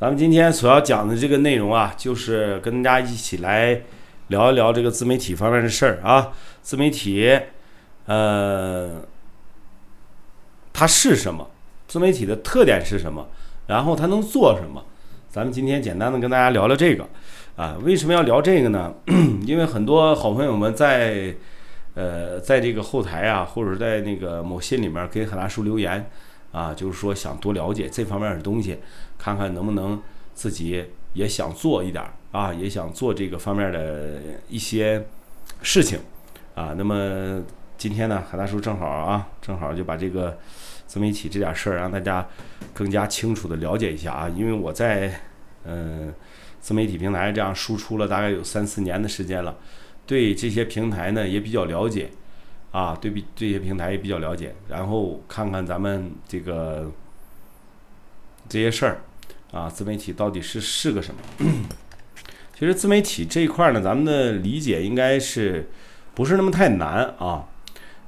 [0.00, 3.82] 咱们今天所要讲的这个内容啊，就是跟大家一起来
[4.28, 6.32] 聊一聊这个自媒体方面的事儿啊。
[6.62, 7.38] 自媒体，
[8.06, 9.02] 呃，
[10.72, 11.50] 它是什么？
[11.86, 13.28] 自媒体的特点是什么？
[13.66, 14.82] 然后它能做什么？
[15.28, 17.06] 咱们今天简单的跟大家聊聊这个
[17.56, 17.76] 啊。
[17.82, 18.94] 为什么要聊这个呢？
[19.44, 21.34] 因为很多好朋友们在
[21.94, 26.10] 呃，在这个后台啊，或者在那个某信里面给海大叔留言。
[26.52, 28.78] 啊，就是说想多了解这方面的东西，
[29.18, 30.00] 看看能不能
[30.34, 35.06] 自己也想做一点啊，也想做这个方面的一些
[35.62, 35.98] 事情
[36.54, 36.74] 啊。
[36.76, 37.42] 那么
[37.78, 40.38] 今天呢，海大叔正好啊，正好就把这个
[40.86, 42.26] 自媒体这点事儿让大家
[42.74, 44.28] 更加清楚的了解一下啊。
[44.28, 45.20] 因为我在
[45.64, 46.12] 嗯
[46.60, 49.56] 自媒体平台这样输出了大概有三四年的时间了，
[50.06, 52.10] 对这些平台呢也比较了解。
[52.72, 56.90] 啊，对比这些平台也比较了解，然后看看咱们这个
[58.48, 59.00] 这些事儿
[59.50, 61.20] 啊，自媒体到底是是个什么？
[62.56, 65.68] 其实自媒体这一块呢，咱们的理解应该是
[66.14, 67.48] 不是那么太难啊？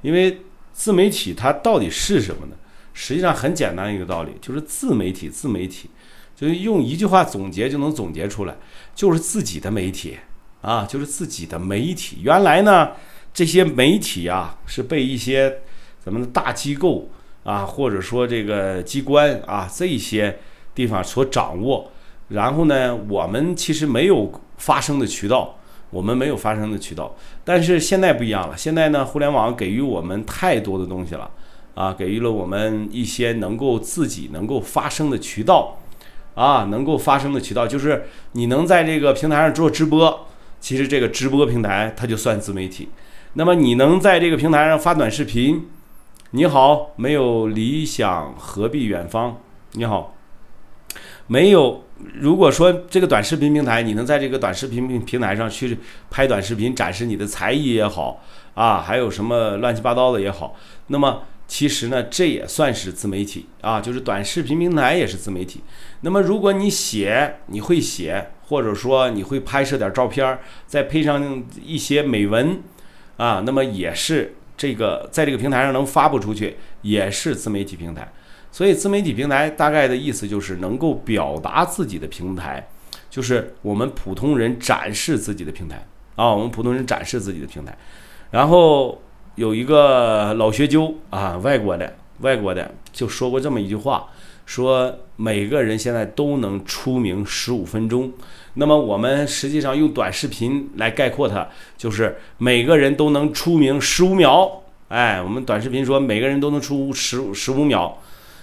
[0.01, 2.55] 因为自媒体它到底是什么呢？
[2.93, 5.89] 实际上很简单一个道理，就是自媒体，自媒体
[6.35, 8.55] 就是用一句话总结就能总结出来，
[8.95, 10.17] 就是自己的媒体
[10.61, 12.19] 啊，就是自己的媒体。
[12.21, 12.91] 原来呢？
[13.33, 15.59] 这些媒体啊，是被一些
[16.03, 17.09] 咱们的大机构
[17.43, 20.37] 啊，或者说这个机关啊，这些
[20.75, 21.89] 地方所掌握。
[22.29, 25.57] 然后呢，我们其实没有发声的渠道，
[25.89, 27.15] 我们没有发声的渠道。
[27.43, 31.29] 但是现在不一样了，现在呢，互联网给予我们太多的东西了
[31.73, 35.79] 啊，给予了我们一些能够自己能够发声的渠道
[36.35, 40.27] 啊，能够发声的渠道，就是你能在这个平台上做直播，
[40.59, 42.89] 其实这个直播平台它就算自媒体。
[43.35, 45.67] 那么你能在这个平台上发短视频？
[46.31, 49.37] 你好，没有理想何必远方？
[49.73, 50.15] 你好，
[51.27, 51.83] 没有。
[52.15, 55.77] 如果说这个短视频平台，你能在这个短视频平台上去
[56.09, 58.21] 拍短视频，展示你的才艺也好
[58.55, 60.55] 啊，还有什么乱七八糟的也好，
[60.87, 65.61] 那么其实呢，这也算是自媒体啊，就是短视频平台也是自媒体。
[66.01, 72.61] 那么如果你写，你会写，或者说你会拍摄点照片，再配上一些美文。
[73.17, 78.11] 啊，那么也是这个在这个平台上能发布出去，也是自媒体平台。
[78.51, 82.67] 所以自媒体平台大概的意思就是能够表达自己的平台，
[83.09, 85.85] 就是我们普通人展示自己的平台
[86.15, 87.77] 啊，我们普通人展示自己的平台。
[88.31, 89.01] 然后
[89.35, 94.07] 有一个老学究啊，外国的外国的就说过这么一句话。
[94.45, 98.11] 说每个人现在都能出名十五分钟，
[98.55, 101.47] 那么我们实际上用短视频来概括它，
[101.77, 104.61] 就是每个人都能出名十五秒。
[104.89, 107.97] 哎，我们短视频说每个人都能出十十五秒，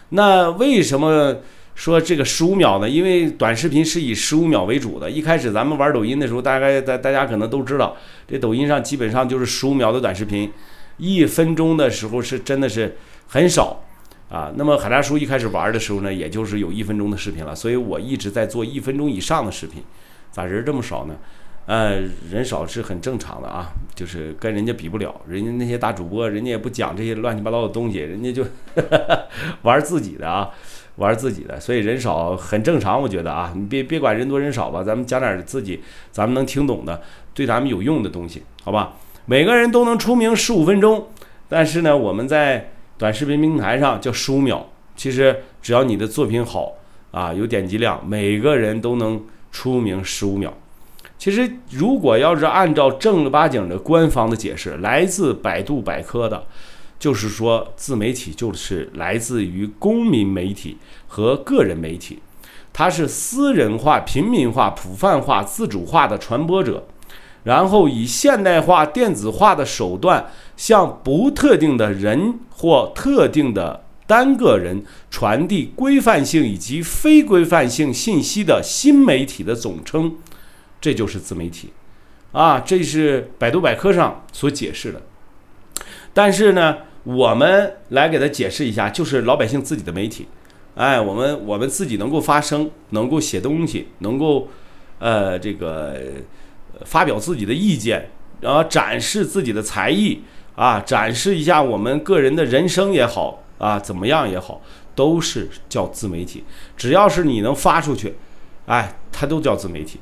[0.08, 1.36] 那为什么
[1.76, 2.88] 说这个十五秒呢？
[2.88, 5.08] 因为短视频是以十五秒为主的。
[5.08, 7.96] 一开始咱们玩抖音的时候，大概大大家可能都知道，
[8.26, 10.50] 这抖音上基本上就是十五秒的短视频，
[10.96, 12.96] 一分钟的时候是真的是
[13.28, 13.84] 很少。
[14.30, 19.82] 啊，那么海大叔一开始玩的时候呢，也就是有一分钟的视频了，所以我一直在做一分钟以上的视频。
[20.30, 21.16] 咋人这么少呢？
[21.66, 28.44] 呃，人少是很正常的啊，就是跟人家比不了，人家那些大主播，人家也不讲这些乱七八糟的东西，人家就
[29.62, 30.50] 玩自己的啊，
[30.96, 37.02] 玩自己的，所以人少很正常，我觉得啊，你别别管人多人少吧，咱们讲点自己咱们能听懂的，
[37.34, 38.94] 对咱们有用的东西，好吧？
[39.26, 41.08] 每个人都能出名十五分钟，
[41.48, 42.70] 但是呢，我们在。
[43.00, 46.74] 短视频平台上叫十五秒，其实只要你的作品好
[47.10, 50.52] 啊，有点击量，每个人都能出名十五秒。
[51.16, 56.44] 其实如果要是按照正儿八经的官方的解释，来自百度百科的，
[56.98, 60.76] 就是说自媒体就是来自于公民媒体
[61.08, 62.18] 和个人媒体，
[62.70, 66.86] 它是私人化、平民化、普泛化、自主化的传播者。
[67.44, 80.16] 然后以现代化、电子化的手段，向不特定的人或特定的单个人传递规范性以及非规范性信息的新媒体的总称，
[80.82, 81.72] 这就是自媒体，
[82.32, 85.00] 啊，这是百度百科上所解释的。
[86.12, 90.26] 但是呢，我们来给他解释一下，就是老百姓自己的媒体，
[90.74, 94.48] 哎，我们我们自己能够发声，能够写东西，能够，
[94.98, 95.96] 呃，这个。
[96.84, 98.10] 发表自己的意见，
[98.40, 100.22] 然后展示自己的才艺
[100.54, 104.60] 啊，展示一下我们个人的人生也好啊，怎么样也好，
[104.94, 106.44] 都是叫自媒体。
[106.76, 108.16] 只要是你能发出去，
[108.66, 110.00] 哎，它都叫自媒体。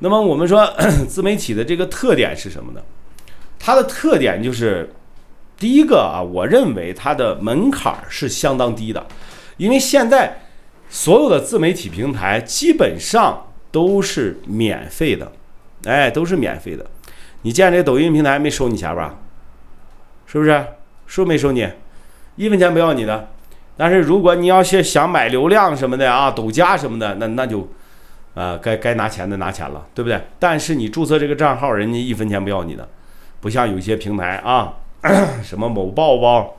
[0.00, 0.70] 那么我们说
[1.08, 2.80] 自媒体的这个特点是什么呢？
[3.58, 4.92] 它的特点就是，
[5.58, 9.06] 第一个啊，我认为它的门槛是相当低的，
[9.56, 10.42] 因为现在
[10.88, 15.32] 所有的自媒体平台基本上都是免费的，
[15.86, 16.84] 哎，都是免费的。
[17.42, 19.14] 你见这抖音平台没收你钱吧？
[20.26, 20.66] 是不是？
[21.06, 21.66] 收没收你？
[22.34, 23.28] 一分钱不要你的。
[23.76, 27.68] 但是如果你要是想买流量什么的啊，抖加什么的，那那就，
[28.34, 30.20] 啊，该该拿钱的拿钱了，对不对？
[30.38, 32.88] 但是你注册这个账号，人家一分钱不要你的，
[33.40, 34.74] 不像有些平台啊，
[35.44, 36.56] 什么某抱抱，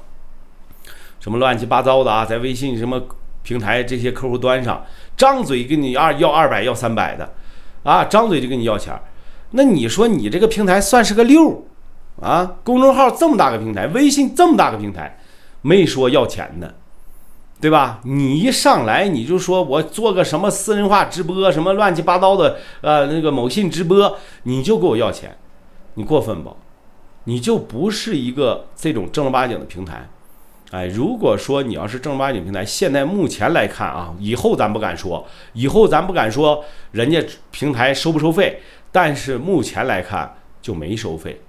[1.19, 3.01] 什么乱七八糟的啊，在微信什么
[3.44, 4.85] 平台这些客户端上，
[5.18, 7.33] 张嘴给你二要二百要三百的，
[7.83, 8.94] 啊，张嘴就跟你要钱，
[9.51, 11.65] 那你说你这个平台算是个六
[12.21, 12.57] 啊？
[12.63, 15.19] 公众号这么大个平台，微信这么大个平台，
[15.61, 16.75] 没说要钱的。
[17.59, 18.01] 对吧？
[18.03, 25.35] 你一上来你就说我做个什么私人化直播，什么乱七八糟的，呃，那个某信直播，你就给我要钱，
[25.95, 26.55] 你过分不？
[27.23, 30.07] 你就不是一个这种正儿八经的平台。
[30.69, 38.61] 哎，如果说你要是正儿八经平台，现在目前来看啊，以后咱不敢说，以后咱不敢说人家平台收不收费，
[38.91, 41.41] 但是目前来看就没收费，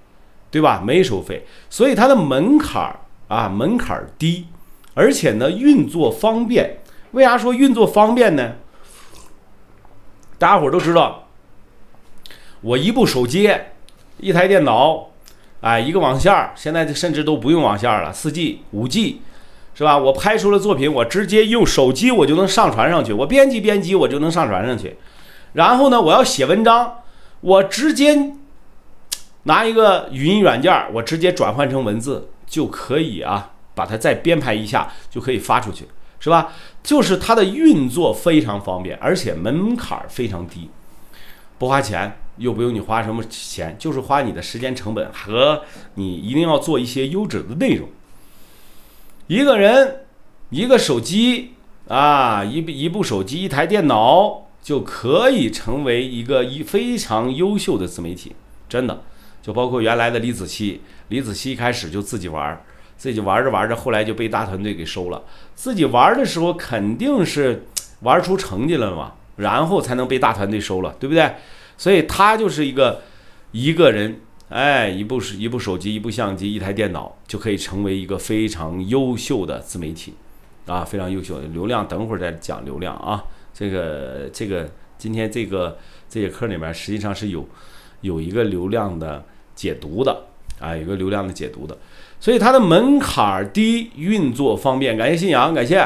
[0.51, 0.81] 对吧？
[0.85, 4.45] 没收费，所以它的门槛儿啊，门槛儿低。
[4.93, 6.77] 而且呢，运作方便。
[7.11, 8.53] 为啥说运作方便呢？
[10.37, 11.27] 大家伙都知道，
[12.61, 13.49] 我一部手机、
[14.17, 15.09] 一台电脑，
[15.61, 19.21] 哎，一个网线儿，现在甚至都不用网线了，四 G、五 G，
[19.73, 19.97] 是吧？
[19.97, 24.97] 我拍出了作品，我直接用手机我就能上传上去，我编辑编辑我就能上传上去。
[25.53, 26.98] 然后呢，我要写文章，
[27.41, 28.33] 我直接
[29.43, 33.51] 拿一个语音软件，我直接转换成文字就可以啊。
[33.75, 35.85] 把它再编排一下就可以发出去，
[36.19, 36.51] 是吧？
[36.83, 40.69] 就是它的运作非常方便，而且门槛非常低，
[41.57, 45.63] 不花钱，又不用你花什么钱，就是花你的时间成本和
[45.93, 47.87] 你一定要做一些优质的内容。
[49.27, 50.03] 一个人
[50.49, 51.53] 一个手机
[51.87, 58.35] 啊，一一部手机，一台电脑就可以成为一个一非常优秀的自媒体，
[58.67, 59.03] 真的。
[59.41, 62.61] 就包括原来的李子柒，李子柒一开始就自己玩。
[62.97, 65.23] 自己玩着玩着，后来就被大团队给收了。
[65.55, 67.65] 自己玩的时候肯定是
[68.03, 71.35] 玩出成绩了嘛，然后才能被大团队收了，对不对？
[71.77, 73.01] 所以他就是一个
[73.53, 74.19] 一个人，
[74.49, 80.13] 哎，一部是一部手机，一部相机，一台电脑就可以成为一个非常优秀的自媒体，
[80.65, 81.87] 啊，非常优秀的流量。
[81.87, 83.23] 等会儿再讲流量啊，
[83.59, 85.77] 这个这个今天这个
[86.07, 87.45] 这节课里面实际上是有
[87.99, 89.21] 有一个流量的
[89.53, 90.27] 解读的
[90.61, 91.77] 啊，有个流量的解读的。
[92.21, 94.97] 所以它的门槛低，运作方便。
[94.97, 95.85] 感谢信仰，感谢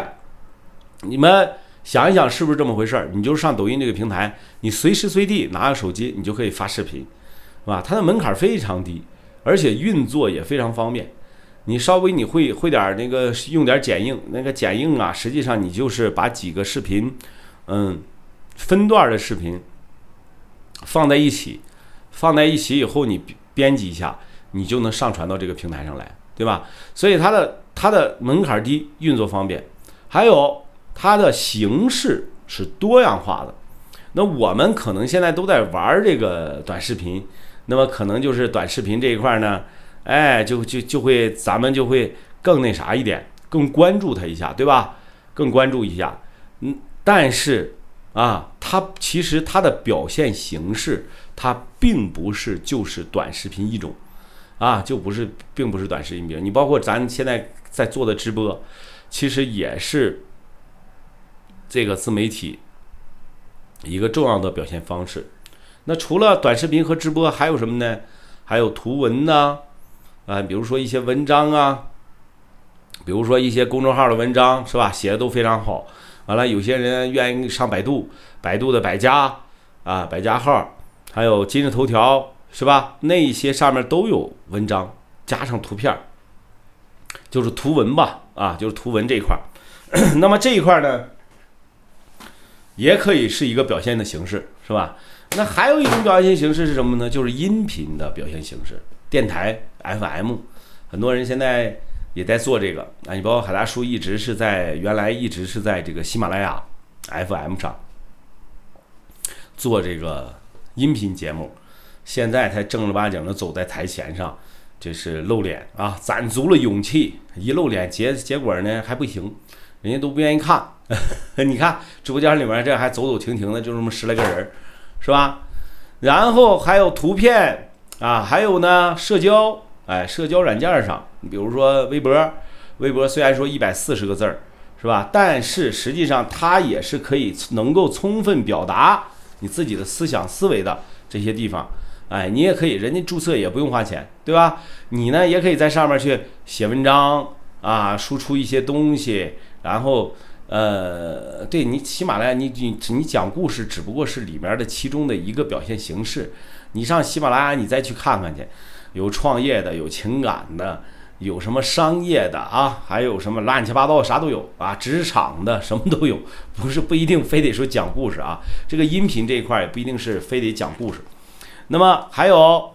[1.02, 1.50] 你们
[1.84, 3.10] 想一想，是不是这么回事儿？
[3.12, 7.82] 你就上抖音这个平台，你随时随地拿个手机，你就可以发视频，是吧？
[7.84, 9.02] 它的门槛非常低，
[9.44, 11.12] 而且运作也非常方便。
[11.66, 17.16] 你稍微你会会点那个用点剪映，那个剪映啊，实际上你就是把几个视频，
[17.68, 18.02] 嗯，
[18.56, 19.62] 分段的视频
[20.84, 21.62] 放在一起，
[22.12, 23.22] 放在一起以后，你
[23.54, 24.18] 编辑一下，
[24.52, 26.16] 你就能上传到这个平台上来。
[26.36, 26.64] 对吧？
[26.96, 29.64] 所以它的它的门槛低，运作方便，
[30.10, 30.64] 还有
[30.96, 33.54] 它的形式是多样化的。
[34.14, 37.24] 那我们可能现在都在玩这个短视频，
[37.68, 39.62] 那么可能就是短视频这一块呢，
[40.06, 44.96] 哎，就就就会咱们就会更那啥一点，更关注它一下，对吧？
[45.36, 46.20] 更关注一下。
[46.62, 47.76] 嗯，但是
[48.14, 53.94] 啊，它其实它的表现形式，它并不是就是短视频一种。
[54.60, 58.64] 啊，就不是，并不是短视频你包括咱现在在做的直播，
[59.10, 60.24] 其实也是
[61.68, 62.60] 这个自媒体
[63.84, 65.30] 一个重要的表现方式。
[65.86, 68.02] 那除了短视频和直播，还有什么呢？
[68.46, 69.58] 还有图文呐，
[70.28, 71.88] 啊，比如说一些文章啊，
[73.04, 74.90] 比如说一些公众号的文章，是吧？
[74.90, 75.88] 写的都非常好。
[76.26, 78.10] 完了，有些人愿意上百度，
[78.42, 79.36] 百度的百家
[79.84, 80.76] 啊，百家号，
[81.12, 82.30] 还有今日头条。
[82.56, 82.98] 是吧？
[83.00, 85.92] 那些上面都有文章，加上图片，
[87.32, 89.42] 就是图文吧，啊，就是图文这一块儿。
[90.22, 91.06] 那么这一块呢，
[92.76, 94.98] 也可以是一个表现的形式，是吧？
[95.36, 97.10] 那还有一种表现形式是什么呢？
[97.10, 100.36] 就是音频的表现形式，电台 FM，
[100.92, 101.80] 很多人现在
[102.14, 103.14] 也在做这个啊。
[103.14, 106.64] 你包括海大叔一直是在原来一直是在这个喜马拉雅
[107.10, 107.80] FM 上
[109.56, 110.34] 做这个
[110.76, 111.52] 音频节目。
[112.06, 114.38] 现在才正儿八经的走在台前上，
[114.78, 119.34] 这是露脸啊，攒足了勇气，一露脸结结果呢还不行，
[119.82, 120.70] 人家都不愿意看。
[121.48, 124.52] 你看直播间里面这还走走停停的，就这么十来个人，
[125.00, 125.44] 是吧？
[126.02, 132.34] 然后还有图片啊，还有呢社交，哎，社交软件上，你比如说微博，
[132.78, 134.40] 微博虽然说一百四十个字儿，
[134.82, 135.10] 是吧？
[135.12, 139.08] 但是实际上它也是可以能够充分表达
[139.40, 141.70] 你自己的思想思维的这些地方。
[142.10, 144.62] 哎，你也可以，人家注册也不用花钱，对吧？
[144.90, 147.28] 你呢也可以在上面去写文章
[147.62, 150.16] 啊，输出一些东西，然后
[150.48, 156.34] 呃，对你喜马拉雅，你你你讲故事只不过是里面的其中的一个表现形式。
[156.74, 158.46] 你上喜马拉雅，你再去看看去，
[158.94, 160.82] 有创业的，有情感的。
[161.20, 162.82] 有什么商业的啊？
[162.86, 164.76] 还有什么乱七八糟啥都有啊？
[164.76, 166.20] 职场的什么都有，
[166.54, 168.42] 不是不一定非得说讲故事啊。
[168.68, 171.00] 这个音频这一块也不一定是非得讲故事。
[171.68, 172.70] 那么还有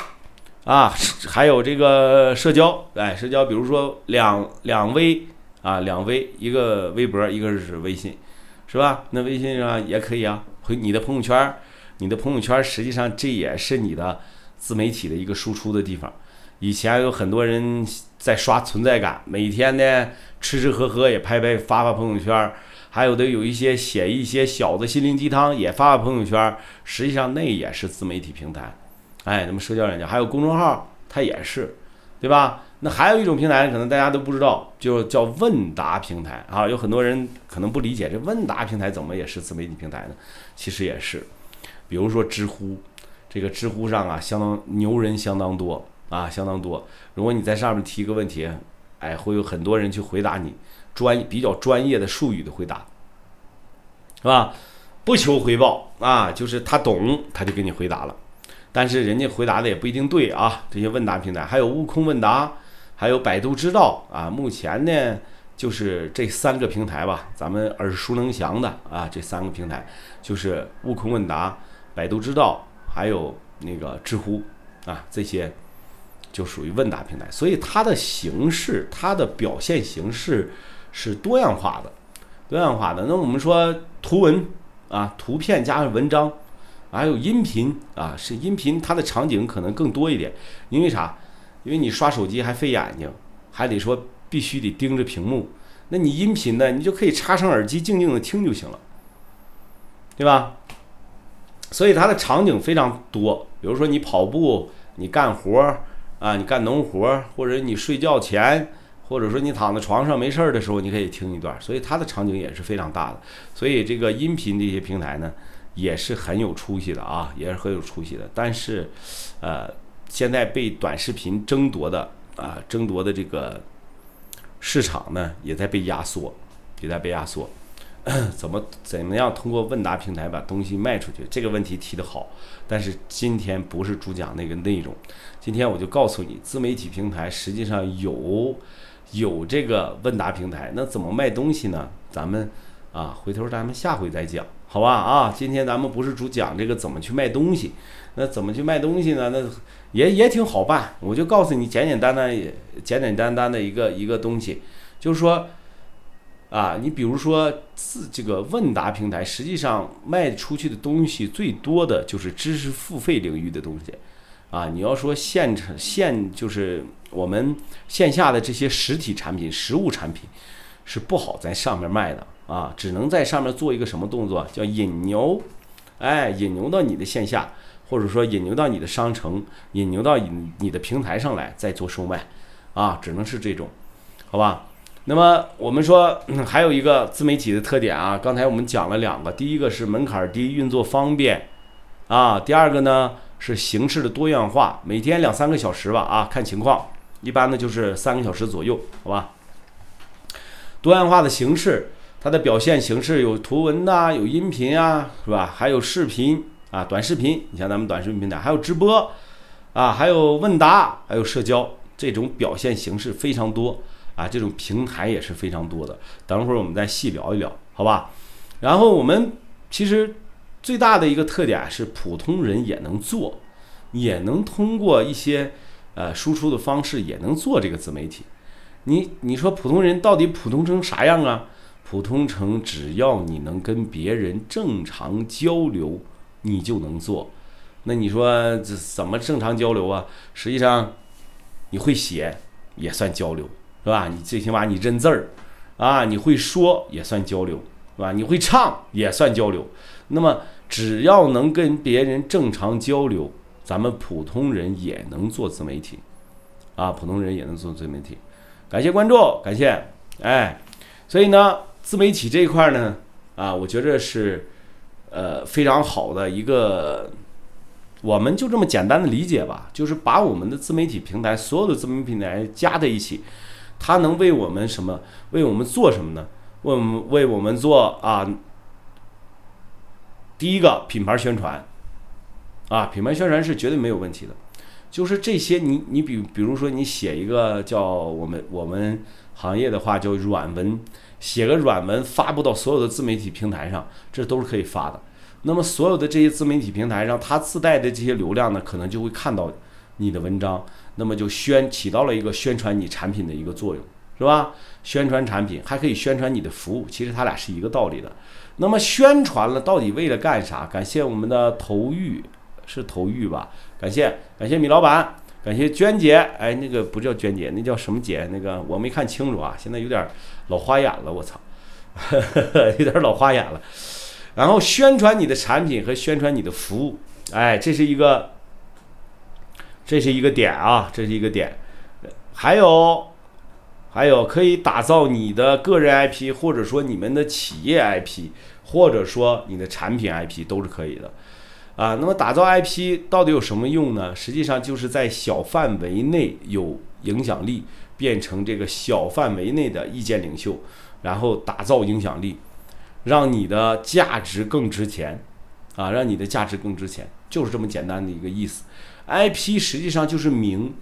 [0.64, 0.94] 啊，
[1.26, 5.26] 还有这个社交，哎，社交，比如说两两微
[5.60, 8.16] 啊，两微，一个微博，一个是微信，
[8.66, 9.04] 是吧？
[9.10, 11.54] 那微信上也可以啊，回你的朋友圈，
[11.98, 14.20] 你的朋友圈实际上这也是你的
[14.58, 16.12] 自媒体的一个输出的地方。
[16.60, 17.86] 以前有很多人
[18.18, 20.08] 在刷存在感，每天呢
[20.40, 22.52] 吃吃喝喝也拍拍发发朋友圈，
[22.90, 28.76] 还有的有一些写一些小的心灵鸡汤也发发朋友圈，实际上那也是自媒体平台，
[29.22, 31.76] 哎，那么社交软件还有公众号，它也是，
[32.20, 32.64] 对吧？
[32.80, 40.14] 那还有一种平台可能大家都不知道，就叫问答平台啊，有很多人可能不理解这问答平台怎么也是自媒体平台呢？
[40.56, 41.24] 其实也是，
[41.88, 42.80] 比如说知乎，
[43.28, 45.84] 这个知乎上啊，相当牛人相当多。
[46.10, 46.88] 啊，相当多。
[47.12, 48.50] 如果你在上面提一个问题，
[48.98, 50.54] 哎，会有很多人去回答你，
[50.94, 52.86] 专比较专业的术语的回答，
[54.16, 54.54] 是吧？
[55.04, 58.16] 不求回报啊，就是他懂，他就给你回答了。
[58.72, 60.64] 但是人家回答的也不一定对啊。
[60.70, 62.50] 这些问答平台，还有悟空问答，
[62.96, 64.30] 还有百度知道啊。
[64.30, 65.18] 目前呢，
[65.58, 69.86] 就是这三个平台吧，咱们耳熟能详的啊，这三个平台
[70.22, 71.58] 就是悟空问答、
[71.94, 72.66] 百度知道，
[72.98, 74.42] 还有那个知乎
[74.84, 75.52] 啊，这些。
[76.30, 80.52] 就属于问答平台，所以它的形式、它的表现形式
[80.92, 81.90] 是多样化的，
[82.50, 83.06] 多样化的。
[83.08, 84.46] 那我们说图文
[84.90, 86.30] 啊，图片加上文章，
[86.92, 90.30] 还有音频啊，是音频，它的场景可能更多一点。
[90.68, 91.16] 因为啥？
[91.64, 93.10] 因为你刷手机还费眼睛，
[93.50, 95.48] 还得说必须得盯着屏幕。
[95.88, 96.70] 那你音频呢？
[96.72, 98.78] 你就可以插上耳机，静静的听就行了，
[100.14, 100.56] 对吧？
[101.70, 103.46] 所以它的场景非常多。
[103.60, 105.84] 比如说你跑步，你干活儿。
[106.20, 108.72] 啊，你干农活儿，或者你睡觉前，
[109.08, 113.20] 或者说你躺在床上没事儿的时候，你可以听一段，所以它的场景也是非常大的。
[113.54, 115.32] 所以这个音频这些平台呢，
[115.76, 118.28] 也是很有出息的啊，也是很有出息的。
[118.34, 118.90] 但是，
[119.38, 119.72] 呃，
[120.08, 123.62] 现在被短视频争夺的啊，争夺的这个
[124.58, 126.34] 市场呢，也在被压缩，
[126.80, 127.48] 也在被压缩。
[128.34, 131.26] 怎么怎么样通过问答平台把东西卖出去？
[131.28, 132.28] 这个问题提得好，
[132.66, 134.94] 但是今天不是主讲那个内容。
[135.38, 138.56] 今天我就告诉你，自媒体平台实际上有
[139.12, 141.90] 有这个问答平台，那怎么卖东西呢？
[142.10, 142.50] 咱们
[142.92, 144.94] 啊，回头咱们下回再讲，好吧？
[144.94, 147.72] 啊，今天咱们不是主讲这个怎么去卖东西，
[148.14, 149.28] 那怎么去卖东西呢？
[149.28, 149.42] 那
[149.92, 152.34] 也也挺好办，我就告诉你简简单单、
[152.82, 154.62] 简简单单的一个一个东西，
[154.98, 155.46] 就是说。
[156.50, 163.92] 啊，你比如说自这个问答平台，实际上卖出去的东西最多的就是知识付费领域的东西，
[164.50, 167.54] 啊，你要说现成现就是我们
[167.88, 170.28] 线下的这些实体产品、实物产品
[170.84, 172.26] 是不好在上面卖的。
[172.48, 175.38] 啊，只能在上面做一个什么动作，叫引流，
[175.98, 177.52] 哎，引流到你的线下，
[177.90, 182.26] 或者说引流到你的商城，引流到你你的平台上来再做售卖，
[182.72, 183.68] 啊，只能是这种，
[184.30, 184.67] 好吧？
[185.08, 191.48] 那么我们说还有一个自媒体的特点啊，刚才我们讲了两个，第一个是门槛低，运作方便，
[192.08, 196.88] 啊，第二个呢是形式的多样化，每天两三个小时吧，啊，看情况，
[197.22, 199.30] 一般呢就是三个小时左右，好吧？
[200.82, 205.50] 多样化的形式，它的表现形式有图文呐，有音频啊，是吧？
[205.56, 209.10] 还有视频啊，短视频，你像咱们短视频平台，还有直播，
[209.72, 213.80] 啊，还有问答，还有社交，这种表现形式非常多。
[214.18, 215.96] 啊，这种平台也是非常多的。
[216.26, 218.10] 等会儿我们再细聊一聊，好吧？
[218.58, 219.34] 然后我们
[219.70, 220.16] 其实
[220.60, 223.38] 最大的一个特点是，普通人也能做，
[223.92, 225.52] 也能通过一些
[225.94, 228.24] 呃输出的方式，也能做这个自媒体。
[228.84, 231.44] 你你说普通人到底普通成啥样啊？
[231.88, 236.00] 普通成只要你能跟别人正常交流，
[236.42, 237.30] 你就能做。
[237.84, 240.04] 那你说这怎么正常交流啊？
[240.34, 240.94] 实际上
[241.70, 242.36] 你会写
[242.74, 243.48] 也算交流。
[243.88, 244.08] 是吧？
[244.08, 245.28] 你最起码你认字儿，
[245.78, 247.56] 啊，你会说也算交流，
[247.96, 248.12] 是吧？
[248.12, 249.66] 你会唱也算交流。
[250.08, 253.32] 那么只要能跟别人正常交流，
[253.64, 255.98] 咱们普通人也能做自媒体，
[256.76, 258.18] 啊，普通人也能做自媒体。
[258.68, 259.82] 感谢关注，感谢，
[260.20, 260.60] 哎，
[261.08, 261.60] 所以呢。
[261.80, 262.96] 自媒体这一块呢，
[263.34, 264.46] 啊，我觉着是
[265.10, 267.10] 呃非常好的一个，
[268.02, 273.22] 我们就这么简单的理解吧，就是把我们的自媒体平台所有的自媒体平台加在一起，
[273.78, 275.00] 它能为我们什么？
[275.30, 276.26] 为我们做什么呢？
[276.62, 278.28] 为我们为我们做啊，
[280.36, 281.64] 第一个品牌宣传，
[282.68, 284.32] 啊，品牌宣传是绝对没有问题的。
[284.90, 289.02] 就是这些，你你比比如说，你写一个叫我们我们
[289.34, 290.80] 行业的话叫软文，
[291.20, 295.00] 写个软文发布到所有的自媒体平台上，这都是可以发的。
[295.42, 299.52] 那么所有的这些自媒体平台上，它自带的这些流量呢，可能就会看到
[299.98, 300.64] 你的文章，
[300.98, 303.82] 那么就宣起到了一个宣传你产品的一个作用，
[304.18, 304.52] 是吧？
[304.82, 308.12] 宣传产品还可以宣传你的服务，其实它俩是一个道理的。
[308.56, 310.66] 那么宣传了到底为了干啥？
[310.66, 312.22] 感谢我们的投玉。
[312.70, 313.48] 是投玉吧？
[313.80, 316.16] 感谢感谢米老板，感谢娟姐。
[316.38, 318.28] 哎，那个不叫娟姐，那叫什么姐？
[318.30, 320.06] 那个我没看清楚啊，现在有点
[320.48, 321.40] 老花眼了，我操，
[322.78, 323.58] 有点老花眼了。
[324.34, 326.98] 然后宣传你的产品和宣传你的服务，
[327.32, 328.32] 哎，这是一个，
[329.88, 331.56] 这是一个点啊，这是一个点。
[332.34, 333.08] 还有
[333.90, 338.28] 还有，可以打造你的个人 IP，或者说你们的企业 IP，
[338.66, 341.10] 或者说你的产品 IP 都是可以的。
[341.76, 344.14] 啊，那么打造 IP 到底有什么用呢？
[344.14, 347.64] 实际上就是在小范围内有影响力，
[347.96, 350.60] 变成这个小范围内的意见领袖，
[351.00, 352.36] 然后打造影响力，
[353.04, 355.24] 让你的价值更值钱，
[355.76, 358.64] 啊，让你的价值更值钱，就是这么简单的一个意思。
[359.08, 360.74] IP 实际上就是名，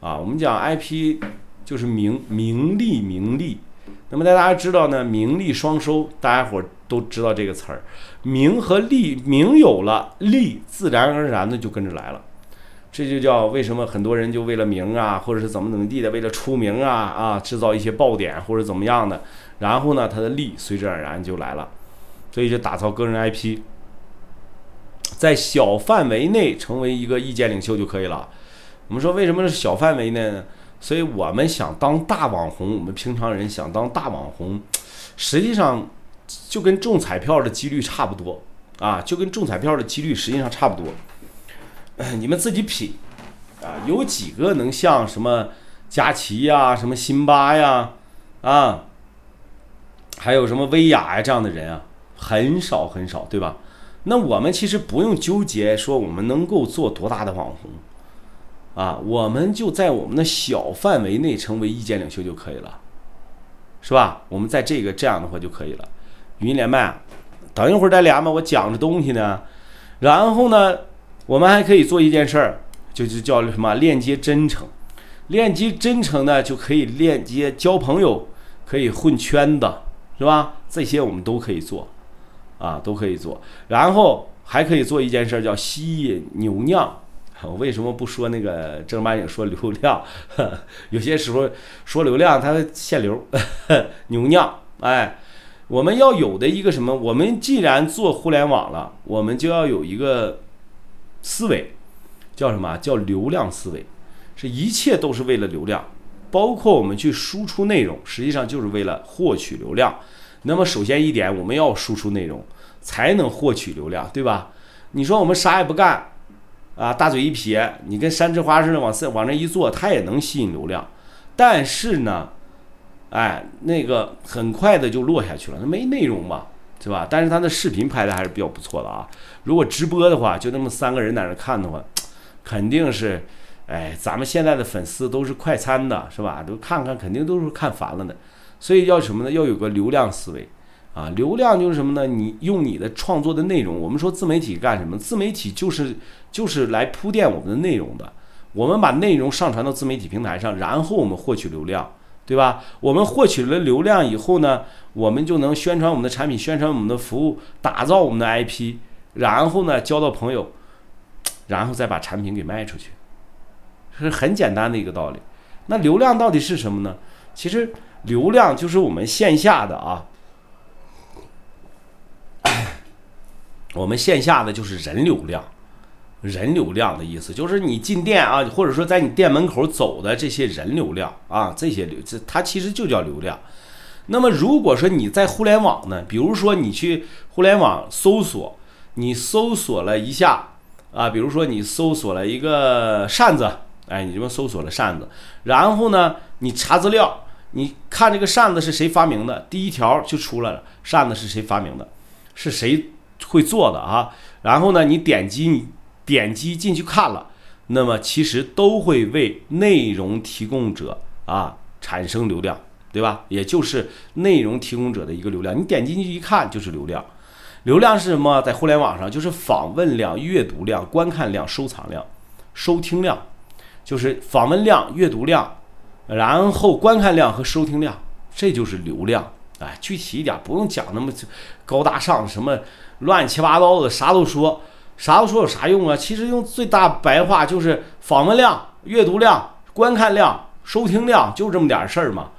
[0.00, 1.18] 啊，我们讲 IP
[1.64, 3.58] 就是名名利名利。
[4.10, 7.82] 那么大家知道呢，名利双收，大家伙都知道这个词儿。
[8.22, 12.22] 名和利，名有了，利自然而然的就跟着来了。
[12.92, 19.22] 这就叫为什么很多人就为了名啊，或者是怎么怎么地的，为了出名啊啊，制造一些爆点或者怎么样的，
[19.58, 21.68] 然后呢，他的利随之而然就来了。
[22.30, 23.58] 所以就打造个人 IP，
[25.24, 28.28] 在小范围内成为一个意见领袖就可以了。
[28.88, 30.44] 我们说为什么是小范围内呢？
[30.82, 34.60] 所以我们想当大网红，我们平常人想当大网红，
[35.16, 35.88] 实际上
[36.50, 38.42] 就跟中彩票的几率差不多
[38.78, 40.92] 啊，就跟中彩票的几率实际上差不多。
[42.20, 42.98] 你们自己品
[43.62, 45.48] 啊，有几个能像什么
[45.88, 47.92] 佳琪呀、什么辛巴呀
[48.42, 48.84] 啊，
[50.18, 51.80] 还有什么薇娅呀这样的人啊，
[52.14, 53.56] 很少很少，对吧？
[54.04, 57.70] 那我们其实不用纠结说我们能够做多大的网红。
[58.74, 62.80] 啊，我们就在我们的小范围内成为意见领袖就可以了，
[63.80, 64.22] 是吧？
[64.28, 65.88] 我们在这个这样的话就可以了。
[66.38, 67.00] 语音连麦，
[67.54, 69.42] 等一会儿再连吧，我讲着东西呢。
[70.00, 70.76] 然后呢，
[71.26, 72.60] 我们还可以做一件事儿，
[72.92, 74.66] 就就叫什么链接真诚。
[75.28, 78.26] 链接真诚呢，就可以链接交朋友，
[78.66, 79.72] 可以混圈子，
[80.18, 80.56] 是吧？
[80.68, 81.86] 这些我们都可以做，
[82.58, 83.40] 啊，都可以做。
[83.68, 87.00] 然后还可以做一件事儿，叫吸引牛酿。
[87.42, 90.02] 我为什么不说那个正儿八经说流量？
[90.90, 91.50] 有些时候
[91.84, 93.26] 说流量，它限流，
[94.08, 94.60] 牛酿。
[94.80, 95.18] 哎，
[95.68, 96.94] 我们要有的一个什么？
[96.94, 100.40] 我们既然做互联网了，我们就要有一个
[101.22, 101.74] 思维，
[102.34, 103.84] 叫什么叫流量思维？
[104.36, 105.84] 是一切都是为了流量，
[106.30, 109.94] 包括我们去输出内容，实际上就是为了获取流量。
[110.44, 112.42] 那么首先一点，我们要输出内容，
[112.80, 114.50] 才能获取流量，对吧？
[114.92, 116.10] 你说我们啥也不干？
[116.76, 120.86] 啊，大嘴一撇，你跟山之花似的，往这往那一坐，它也能吸引流量。
[121.36, 122.28] 但是呢，
[123.10, 126.46] 哎，那个很快的就落下去了，那没内容嘛，
[126.82, 127.06] 是吧？
[127.08, 129.08] 但是他的视频拍的还是比较不错的啊。
[129.44, 131.82] 如果直播的话，就那么三个人在那看的话，
[132.42, 133.24] 肯定是，
[133.66, 136.44] 哎，咱们现在的粉丝都是快餐的，是吧？
[136.46, 138.14] 都看看，肯定都是看烦了的。
[138.58, 139.30] 所以要什么呢？
[139.30, 140.48] 要有个流量思维。
[140.94, 142.06] 啊，流量就是什么呢？
[142.06, 144.96] 你用你的创作的内容，我们说自媒体干什么？
[144.96, 145.96] 自媒体就是
[146.30, 148.12] 就是来铺垫我们的内容的。
[148.52, 152.62] 我们把内容上传到自媒体平台上，然后我们获取流量，对吧？
[152.78, 154.62] 我们获取了流量以后呢，
[154.92, 158.76] 我们就能宣传我们的产品，宣传我们的服务，打造我们的 IP，
[159.14, 160.52] 然后呢交到朋友，
[161.48, 162.92] 然后再把产品给卖出去，
[163.98, 165.18] 是很简单的一个道理。
[165.66, 166.94] 那流量到底是什么呢？
[167.34, 167.72] 其实
[168.04, 170.04] 流量就是我们线下的啊。
[173.74, 175.42] 我们线下的就是人流量，
[176.20, 183.38] 人流量的意思就是你进店啊，或者说在你店门口走的这些人流量啊，这些流这它其实就叫流量。
[184.06, 188.58] 那么如果说你在互联网呢，比如说你去互联网搜索，
[188.94, 190.50] 你搜索了一下
[190.92, 193.50] 啊，比如说你搜索了一个扇子，
[193.88, 195.08] 哎，你这边搜索了扇子，
[195.44, 197.23] 然后呢，你查资料，
[197.54, 199.46] 你看这个扇子是谁发明的？
[199.48, 201.88] 第一条就出来了，扇子是谁发明的？
[202.34, 202.90] 是谁
[203.28, 204.10] 会做的啊？
[204.42, 205.68] 然后呢，你点击你
[206.04, 207.30] 点击进去看了，
[207.68, 212.60] 那么其实都会为内容提供者啊产生流量，
[212.92, 213.24] 对吧？
[213.28, 215.56] 也就是内容提供者的一个流量。
[215.56, 217.04] 你点进去一看就是流量。
[217.62, 218.42] 流量是什么？
[218.42, 222.04] 在互联网上就是访问量、阅读量、观看量、收藏量、
[222.52, 223.26] 收听量，
[223.84, 225.56] 就是访问量、阅读量，
[226.06, 227.96] 然后观看量和收听量，
[228.34, 229.32] 这就是流量。
[229.58, 231.12] 哎，具体一点，不用讲那么
[231.64, 232.58] 高大上，什么
[233.00, 234.60] 乱七八糟的，啥都说，
[234.96, 235.96] 啥都说有啥用啊？
[235.96, 242.30] 其实用最大白话就是访问量、阅读量、观看量、收听量，就这么点事儿嘛。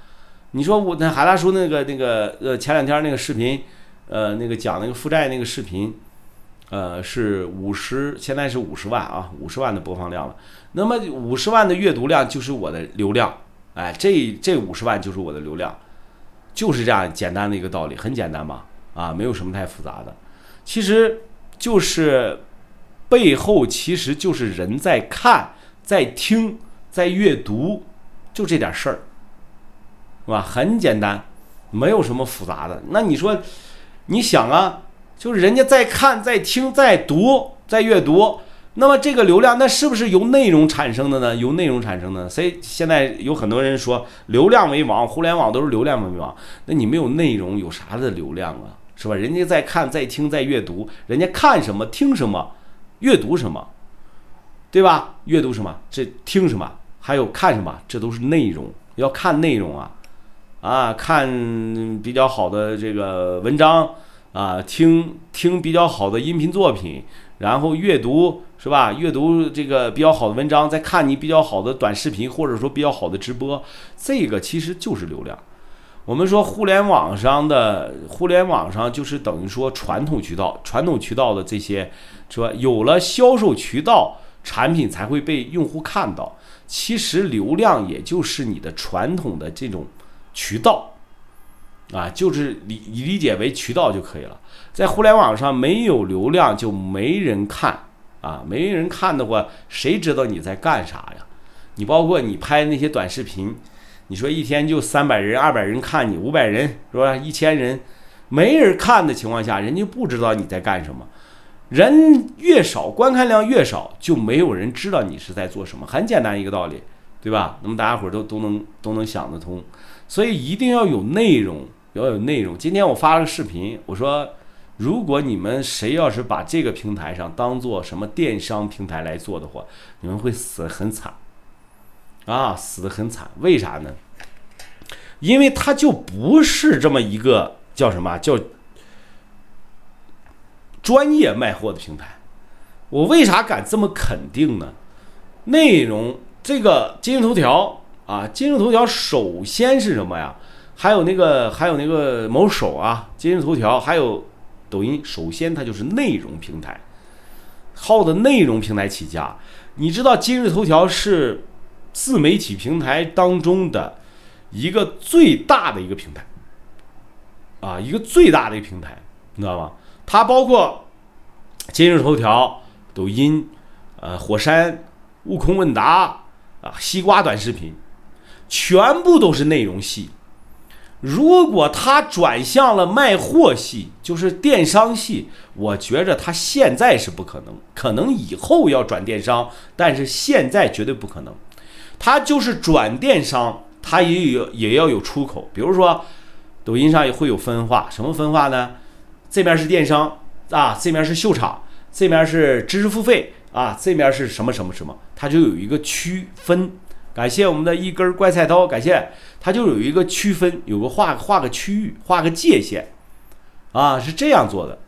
[0.52, 3.64] 你说我那海大叔那个那个呃前两天那个视频。
[4.08, 5.92] 呃，那个讲那个负债那个视频，
[6.70, 10.36] 呃，是五十，现在是五十万啊，五十万的播放量了。
[10.74, 13.36] 那么五十万的阅读量就是我的流量，
[13.76, 15.78] 哎，这这五十万就是我的流量，
[16.54, 18.66] 就是这样简单的一个道理，很简单吧？
[18.94, 20.16] 啊，没有什么太复杂的，
[20.64, 21.22] 其实
[21.60, 22.40] 就是
[23.08, 26.58] 背后其实就是人在看、在听、
[26.90, 27.84] 在阅读，
[28.34, 29.00] 就这点事儿，
[30.26, 30.42] 是吧？
[30.42, 31.26] 很简单，
[31.72, 32.82] 没有什么复杂的。
[32.90, 33.40] 那你说？
[34.08, 34.84] 你想啊，
[35.18, 38.40] 就是人家在看、在听、在读、在阅读，
[38.78, 41.36] 那么这个流量，那是不是由内容产生的呢？
[41.36, 42.30] 由内容产生的。
[42.30, 46.36] 所以现在有很多人说流量为王，互联网都是流量为王。
[46.66, 48.76] 那你没有内容，有啥的流量啊？
[48.98, 49.16] 是吧？
[49.16, 52.52] 人家在看、在听、在阅读，人家看什么、听什么、
[53.00, 53.68] 阅读什么，
[54.72, 55.16] 对吧？
[55.26, 55.80] 阅读什么？
[55.90, 56.72] 这听什么？
[57.00, 57.80] 还有看什么？
[57.88, 58.72] 这都是内容。
[58.96, 59.92] 要看内容啊。
[60.62, 63.88] 啊，看比较好的这个文章
[64.34, 67.04] 啊，听听比较好的音频作品，
[67.40, 68.94] 然后阅读是吧？
[68.94, 73.62] 阅读这个比较好的文章，再看你比较好的短视频，或者说比较好的直播，
[73.98, 75.38] 这个其实就是流量。
[76.06, 81.92] 我们说互联网上的互联网上就是等于说传统渠道，传统渠道的这些
[82.30, 82.52] 是吧？
[82.56, 86.38] 有了销售渠道，产品才会被用户看到。
[86.68, 89.86] 其实流量也就是你的传统的这种。
[90.38, 90.92] 渠道，
[91.94, 94.40] 啊，就是理理解为渠道就可以了。
[94.74, 97.80] 在互联网上没有流量就没人看
[98.22, 101.26] 啊，没人看的话，谁知道你在干啥呀？
[101.76, 103.56] 你包括你拍那些短视频，
[104.08, 107.16] 你说一天就三百人、二百人看你，五百人是吧？
[107.16, 107.80] 一千人，
[108.30, 111.08] 没人看的情况下，人家不知道你在干什么。
[111.70, 115.86] 人越少，观看量越少，就没有人知道你是在做什么。
[115.86, 116.82] 很简单一个道理，
[117.22, 117.60] 对吧？
[117.62, 119.64] 那么大家伙儿都都能都能想得通。
[120.08, 121.66] 所以一定要有内容，
[121.96, 122.58] 要有内容。
[122.58, 124.34] 今天我发了个视频，我说，
[124.78, 129.64] 如果你们谁要是把这个平台上当做什么电商平台来做的话，
[130.02, 131.14] 你们会死得很惨，
[132.26, 133.32] 啊，死得很惨。
[133.40, 133.96] 为啥呢？
[135.22, 138.38] 因为它就不是这么一个叫什么叫
[140.84, 142.18] 专业卖货的平台。
[142.90, 144.74] 我为啥敢这么肯定呢？
[145.46, 147.82] 内容这个今日头条。
[148.06, 150.36] 啊，今日头条首先是什么呀？
[150.76, 154.26] 还有那个，还有那个某手啊，今日头条，还有
[154.70, 156.82] 抖音，首先它就是内容平台，
[157.74, 159.36] 靠的内容平台起家。
[159.76, 161.46] 你知道今日头条是
[161.94, 163.98] 自媒体平台当中的
[164.52, 166.26] 一个最大的一个平台，
[167.62, 168.98] 啊，一个最大的一个平台，
[169.36, 169.72] 你知道吗？
[170.06, 170.86] 它包括
[171.72, 172.62] 今日头条、
[172.94, 173.50] 抖音、
[174.02, 174.84] 呃，火山、
[175.24, 176.24] 悟空问答
[176.62, 177.74] 啊，西瓜短视频。
[178.48, 180.12] 全部都是内容系。
[181.02, 191.34] 如果他转向了卖货系，就是电商系，我觉着他现在是不可能，可能以后要转电商，但是现在绝对不可能。
[192.00, 195.50] 他就是转电商，他也有也要有出口。
[195.54, 196.04] 比如说，
[196.64, 198.72] 抖音上也会有分化，什么分化呢？
[199.30, 206.72] 这边是电商啊，这边是秀场，这边是知识付费啊，这边是什么什么什么，它就有一个区分。
[207.14, 209.10] 感谢我们的一根怪菜刀，感谢
[209.46, 212.84] 它就有一个区分，有个画画个区域，画个界限，
[213.74, 214.80] 啊，是这样做的，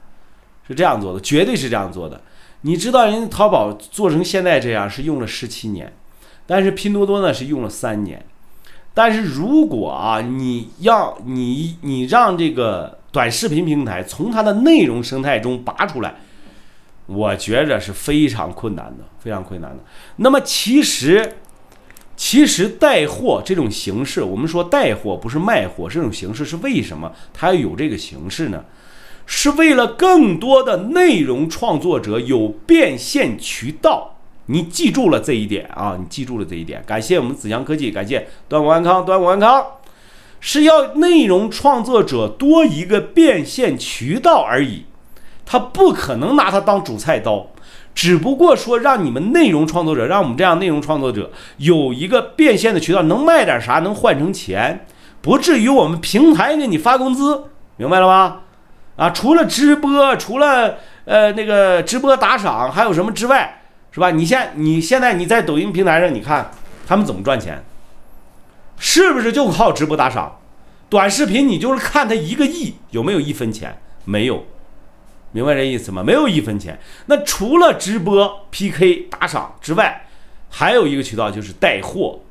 [0.68, 2.20] 是这样做的，绝对是这样做的。
[2.62, 5.94] 你知道，人家淘宝做成现在这样是用了十七年，
[6.48, 8.26] 但是拼多多呢是用了三年。
[8.96, 16.16] 但是如果啊，你要你你让这个短视频平台从它的内容生态中拔出来，
[17.06, 19.84] 我觉着是非常困难的，非常困难的。
[20.16, 21.36] 那么其实。
[22.18, 28.66] 其实带货这种形式，我们说带货不是卖货，这种形式是为什么它要有这个形式呢？
[29.28, 34.16] 是为了更多的内容创作者有变现渠道。
[34.48, 35.98] 你记住了这一点啊！
[36.00, 36.82] 你记住了这一点。
[36.88, 39.66] 感谢我们紫阳科技，感谢端午安康，端午安康。
[40.40, 44.86] 是要内容创作者多一个变现渠道而已，
[45.46, 47.48] 他不可能拿它当主菜刀，
[47.98, 54.86] 只不过说让你们内容创作者，让我们这样内容创作者有一个变现的渠道，能卖点啥，能换成钱，
[55.20, 57.46] 不至于我们平台给你发工资，
[57.78, 58.42] 明白了吗？
[58.98, 64.12] 啊，除了直播，除了呃那个直播打赏，还有什么之外，是吧？
[64.12, 66.52] 你现你现在你在抖音平台上，你看
[66.86, 67.64] 他们怎么赚钱？
[68.78, 70.38] 是不是就靠直播打赏？
[70.88, 73.82] 短视频你就是看他一个亿有没有一分钱？
[74.06, 74.46] 没有，
[75.38, 76.02] 明白这意思吗？
[76.02, 76.80] 没有一分钱。
[77.06, 80.08] 那除了直播 PK 打赏之外，
[80.50, 82.22] 还有一个渠道就是带货，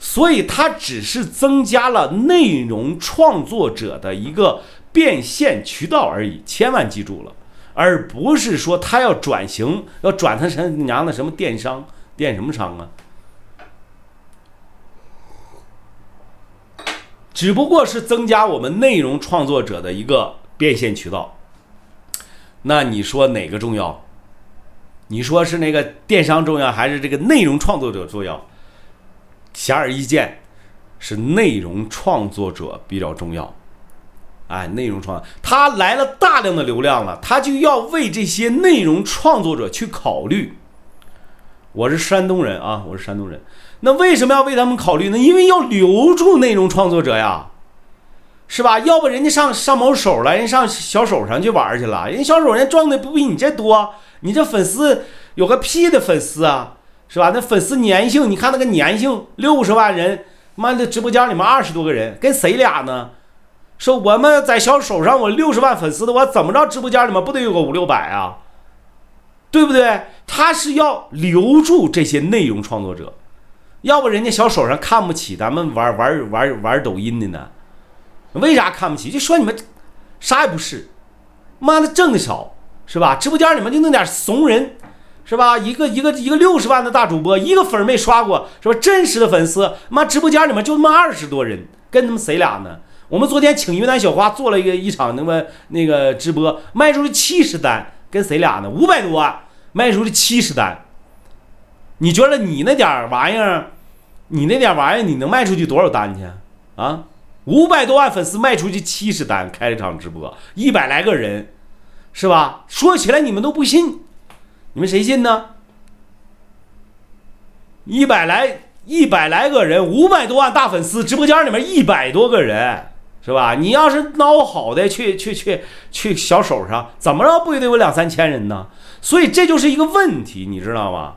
[0.00, 6.42] 所以它只是增加了内容创作者的一个变现渠道而已。
[6.44, 7.32] 千万记住了，
[7.74, 12.88] 而不是说他要转型，要转他成娘的什么电商、电什么商啊？
[17.32, 21.37] 只不过是增加我们内容创作者的一个变现渠道。
[22.62, 24.04] 那你说哪个重要？
[25.08, 28.46] 你说是那个电商重要，还是这个内容创作者重要？
[29.54, 30.40] 显而易见，
[30.98, 33.54] 是内容创作者比较重要。
[34.48, 40.58] 哎，内容创，他来了大量的流量了，他就要为这些内容创作者去考虑。
[41.72, 43.42] 我是山东人啊，我是山东人。
[43.80, 45.18] 那为什么要为他们考虑呢？
[45.18, 47.50] 因为要留住内容创作者呀，
[48.48, 48.78] 是吧？
[48.80, 57.30] 要不人家上上某手了，人上小手上去玩去了，人小手人赚的不比你这多，你这粉丝有个屁的粉丝啊，是吧？
[57.32, 63.10] 那粉丝粘性，你看那个粘性，六十万人，妈的直播间里面二十多个人，跟谁俩呢？
[63.76, 68.38] 说我们在小手上，我六十万粉丝的，我怎么着直播间里面不得有个五六百啊？
[69.50, 70.00] 对不对？
[70.26, 73.14] 他是要留住这些内容创作者。
[73.82, 77.48] 要不人家小手上看不起咱们玩玩玩玩抖音的呢？
[78.40, 79.10] 为啥看不起？
[79.10, 79.56] 就说你们
[80.20, 80.88] 啥也不是，
[81.58, 82.54] 妈的挣的少
[82.86, 83.14] 是吧？
[83.16, 84.76] 直播间里面就弄点怂人
[85.24, 85.58] 是吧？
[85.58, 88.74] 一个一个一个六十万的大主播，一个粉没刷过是吧？
[88.80, 92.78] 真实的粉丝，妈直播间里面就他妈二十多人，跟他们谁俩呢？
[93.08, 98.68] 我们昨天请云南小花做了一个一场那么那个直播，卖出去七十单，跟谁俩呢？
[98.68, 99.40] 五百多万
[99.72, 100.84] 卖出去七十单。
[101.98, 103.72] 你觉得你那点玩意儿，
[104.28, 106.22] 你那点玩意儿，你能卖出去多少单去
[106.76, 107.04] 啊？
[107.48, 111.54] 五百多万粉丝卖出去七十单，开了场直播，一百来个人，
[112.12, 112.66] 是吧？
[112.68, 114.00] 说起来你们都不信，
[114.74, 115.46] 你们谁信呢？
[117.86, 122.88] 一百来一百来个人，五百多万大粉丝，直播间里面一百多个人，
[123.24, 123.54] 是吧？
[123.54, 128.66] 你要是捞好的去去去去小手上，怎么着不也得有两三千人呢？
[129.00, 131.14] 所以这就是一个问题，你知道吗？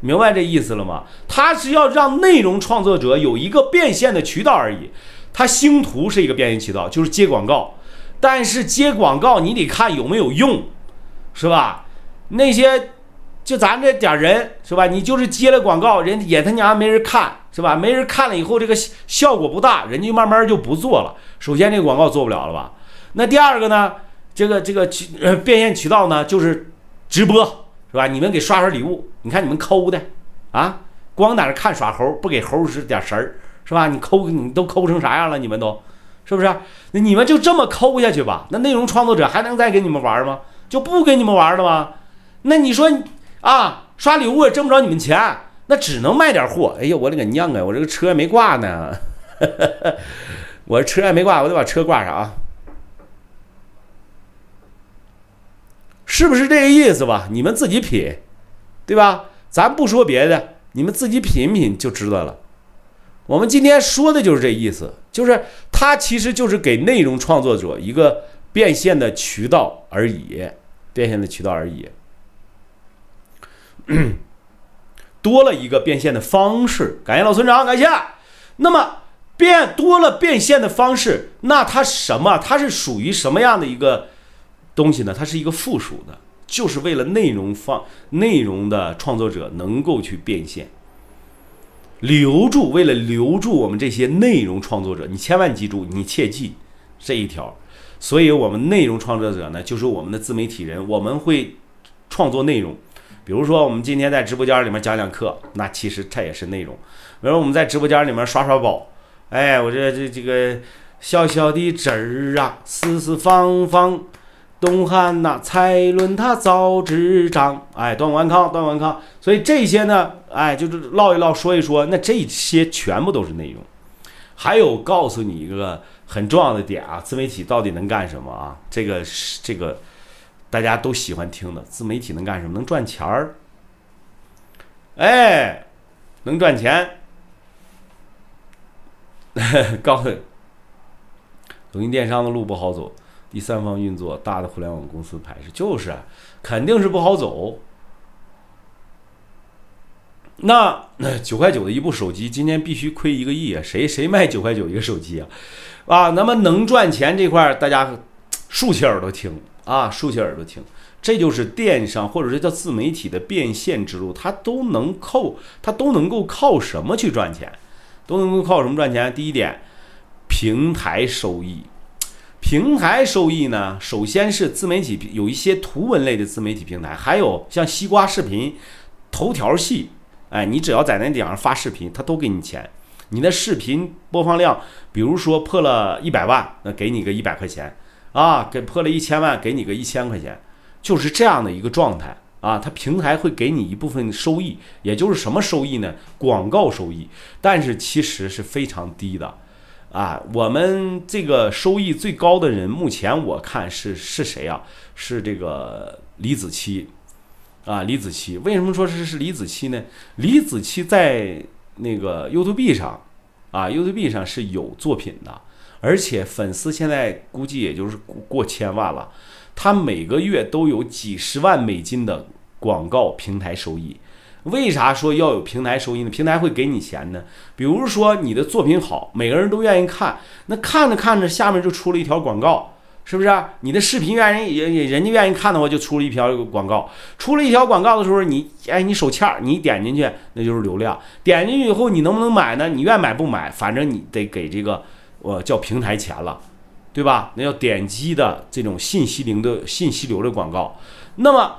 [0.00, 1.04] 明白这意思了吗？
[1.26, 4.90] 他是要让内容创作者有一个变现的渠道而已。
[5.32, 7.74] 他星图是一个变现渠道，就是接广告。
[8.20, 10.64] 但是接广告你得看有没有用，
[11.34, 11.86] 是吧？
[12.28, 12.90] 那些
[13.44, 14.86] 就咱这点人，是吧？
[14.86, 17.74] 你就是接了广告，人也他娘没人看，是吧？
[17.74, 18.74] 没人看了以后，这个
[19.06, 21.14] 效果不大，人家慢慢就不做了。
[21.38, 22.72] 首先这个广告做不了了吧？
[23.14, 23.94] 那第二个呢？
[24.34, 25.06] 这个这个渠
[25.44, 26.70] 变现渠道呢，就是
[27.08, 27.58] 直播。
[27.90, 28.06] 是吧？
[28.06, 30.00] 你们给刷刷礼物，你看你们抠的，
[30.50, 30.80] 啊，
[31.14, 33.88] 光在那看耍猴，不给猴使点神儿，是吧？
[33.88, 35.38] 你抠你都抠成啥样了？
[35.38, 35.80] 你们都，
[36.24, 36.56] 是不是？
[36.92, 38.46] 那你们就这么抠下去吧？
[38.50, 40.40] 那内容创作者还能再跟你们玩吗？
[40.68, 41.90] 就不跟你们玩了吗？
[42.42, 42.90] 那你说
[43.40, 46.76] 啊，刷礼物也挣不着你们钱，那只能卖点货。
[46.80, 47.64] 哎呀，我勒个娘啊！
[47.64, 48.92] 我这个车还没挂呢，
[50.66, 52.32] 我车还没挂，我得把车挂上啊。
[56.04, 57.28] 是不是这个意思吧？
[57.30, 58.16] 你们自己品，
[58.84, 59.26] 对吧？
[59.48, 62.38] 咱不说别的，你们自己品品就知道了。
[63.32, 70.46] 我们今天说的就是这意思，就是它其实就是给内容创作者一个变现的渠道而已，
[70.92, 71.88] 变现的渠道而已，
[75.22, 77.00] 多了一个变现的方式。
[77.02, 77.88] 感谢老村长，感谢。
[78.56, 78.98] 那么
[79.38, 82.36] 变多了变现的方式，那它什么？
[82.36, 84.08] 它是属于什么样的一个？
[84.74, 90.70] 东西呢，它是一个附属的，就是为了内容放内容的创作者能够去变现，
[92.02, 96.54] 留住，为了留住我们这些内容创作者，你千万记住，你切记
[96.98, 97.56] 这一条。
[98.00, 101.54] 所以，我们内容创作者呢，就是我们的自媒体人，我们会
[102.10, 102.76] 创作内容。
[103.24, 106.74] 比如说，我们今天在直播间里面讲讲课，那其实这也是内容。
[107.20, 108.88] 比如我们在直播间里面刷刷宝，
[109.30, 110.58] 哎，我这这这个
[111.00, 114.02] 小小的纸儿啊，四四方方。
[114.62, 123.60] 东汉呐，蔡伦他造纸张，哎，段万康，段万康，所以这些呢，哎，就是唠一唠，说一说，那这些全部都是内容。
[124.36, 128.56] 还有告诉你一个很重要的点啊，自媒体到底能干什么啊？
[128.70, 129.78] 这个是这个
[130.48, 132.54] 大家都喜欢听的，自媒体能干什么？
[132.54, 133.34] 能赚钱儿，
[134.96, 135.66] 哎，
[136.22, 136.98] 能赚钱。
[139.82, 140.10] 告诉
[141.72, 142.92] 抖音电商的路不好走，
[143.32, 145.94] 第三方运作，大的互联网公司排斥，就是
[146.42, 147.58] 肯定是不好走。
[150.36, 150.84] 那
[151.22, 153.62] 九块九的一部手机，今天必须亏一个亿啊！
[153.62, 155.26] 谁谁卖九块九一个手机啊？
[155.86, 157.96] 啊，那么能赚钱这块，大家
[158.50, 160.62] 竖起耳朵听啊，竖起耳朵听，
[161.00, 167.50] 这就是电商或者是叫自媒体的变现之路，它都能靠，它都能够靠什么去赚钱？
[168.06, 169.14] 都能够靠什么赚钱？
[169.14, 169.62] 第一点，
[170.28, 171.62] 平台收益。
[172.42, 178.56] 平台收益呢，首先是自媒体有一些图文类的自媒体平台，还有像西瓜视频、
[179.10, 179.88] 头条系。
[180.28, 182.68] 哎，你只要在那顶上发视频，他都给你钱。
[183.10, 187.74] 你的视频播放量，比如说破了一百万，那给你个一百块钱
[188.12, 190.38] 啊；给破了一千万，给你个一千块钱，
[190.82, 192.58] 就是这样的一个状态啊。
[192.58, 195.94] 它平台会给你一部分收益，也就是什么收益呢？
[196.18, 197.08] 广告收益，
[197.40, 199.38] 但是其实是非常低的
[199.92, 200.22] 啊。
[200.32, 204.62] 我们这个收益最高的人，目前我看是是谁啊？
[204.94, 206.86] 是这个李子柒。
[207.64, 209.84] 啊，李子柒为什么说是是李子柒呢？
[210.16, 211.40] 李子柒在
[211.76, 213.00] 那个 YouTube 上，
[213.52, 215.40] 啊，YouTube 上是有作品的，
[215.80, 217.96] 而且粉丝现在估计也就是
[218.28, 219.12] 过千万了。
[219.54, 222.26] 他每个月都有几十万美金的
[222.58, 223.96] 广告平台收益。
[224.44, 226.10] 为啥说要有平台收益呢？
[226.10, 227.22] 平台会给你钱呢？
[227.54, 232.68] 比如说你的作品好，每个人都愿意看，那看着看着，下面就出了一条广告。
[233.04, 236.88] 是不是你的视频愿意也人家愿意看的话，就出了一条广告。
[237.18, 240.96] 出了一条广告的时候，你哎你手欠，你点进去那就是流量。
[241.24, 242.68] 点进去以后，你能不能买呢？
[242.68, 244.80] 你愿买不买，反正你得给这个
[245.18, 246.40] 我叫平台钱了，
[246.92, 247.32] 对吧？
[247.34, 250.78] 那叫点击的这种信息流的信息流的广告，
[251.16, 251.56] 那么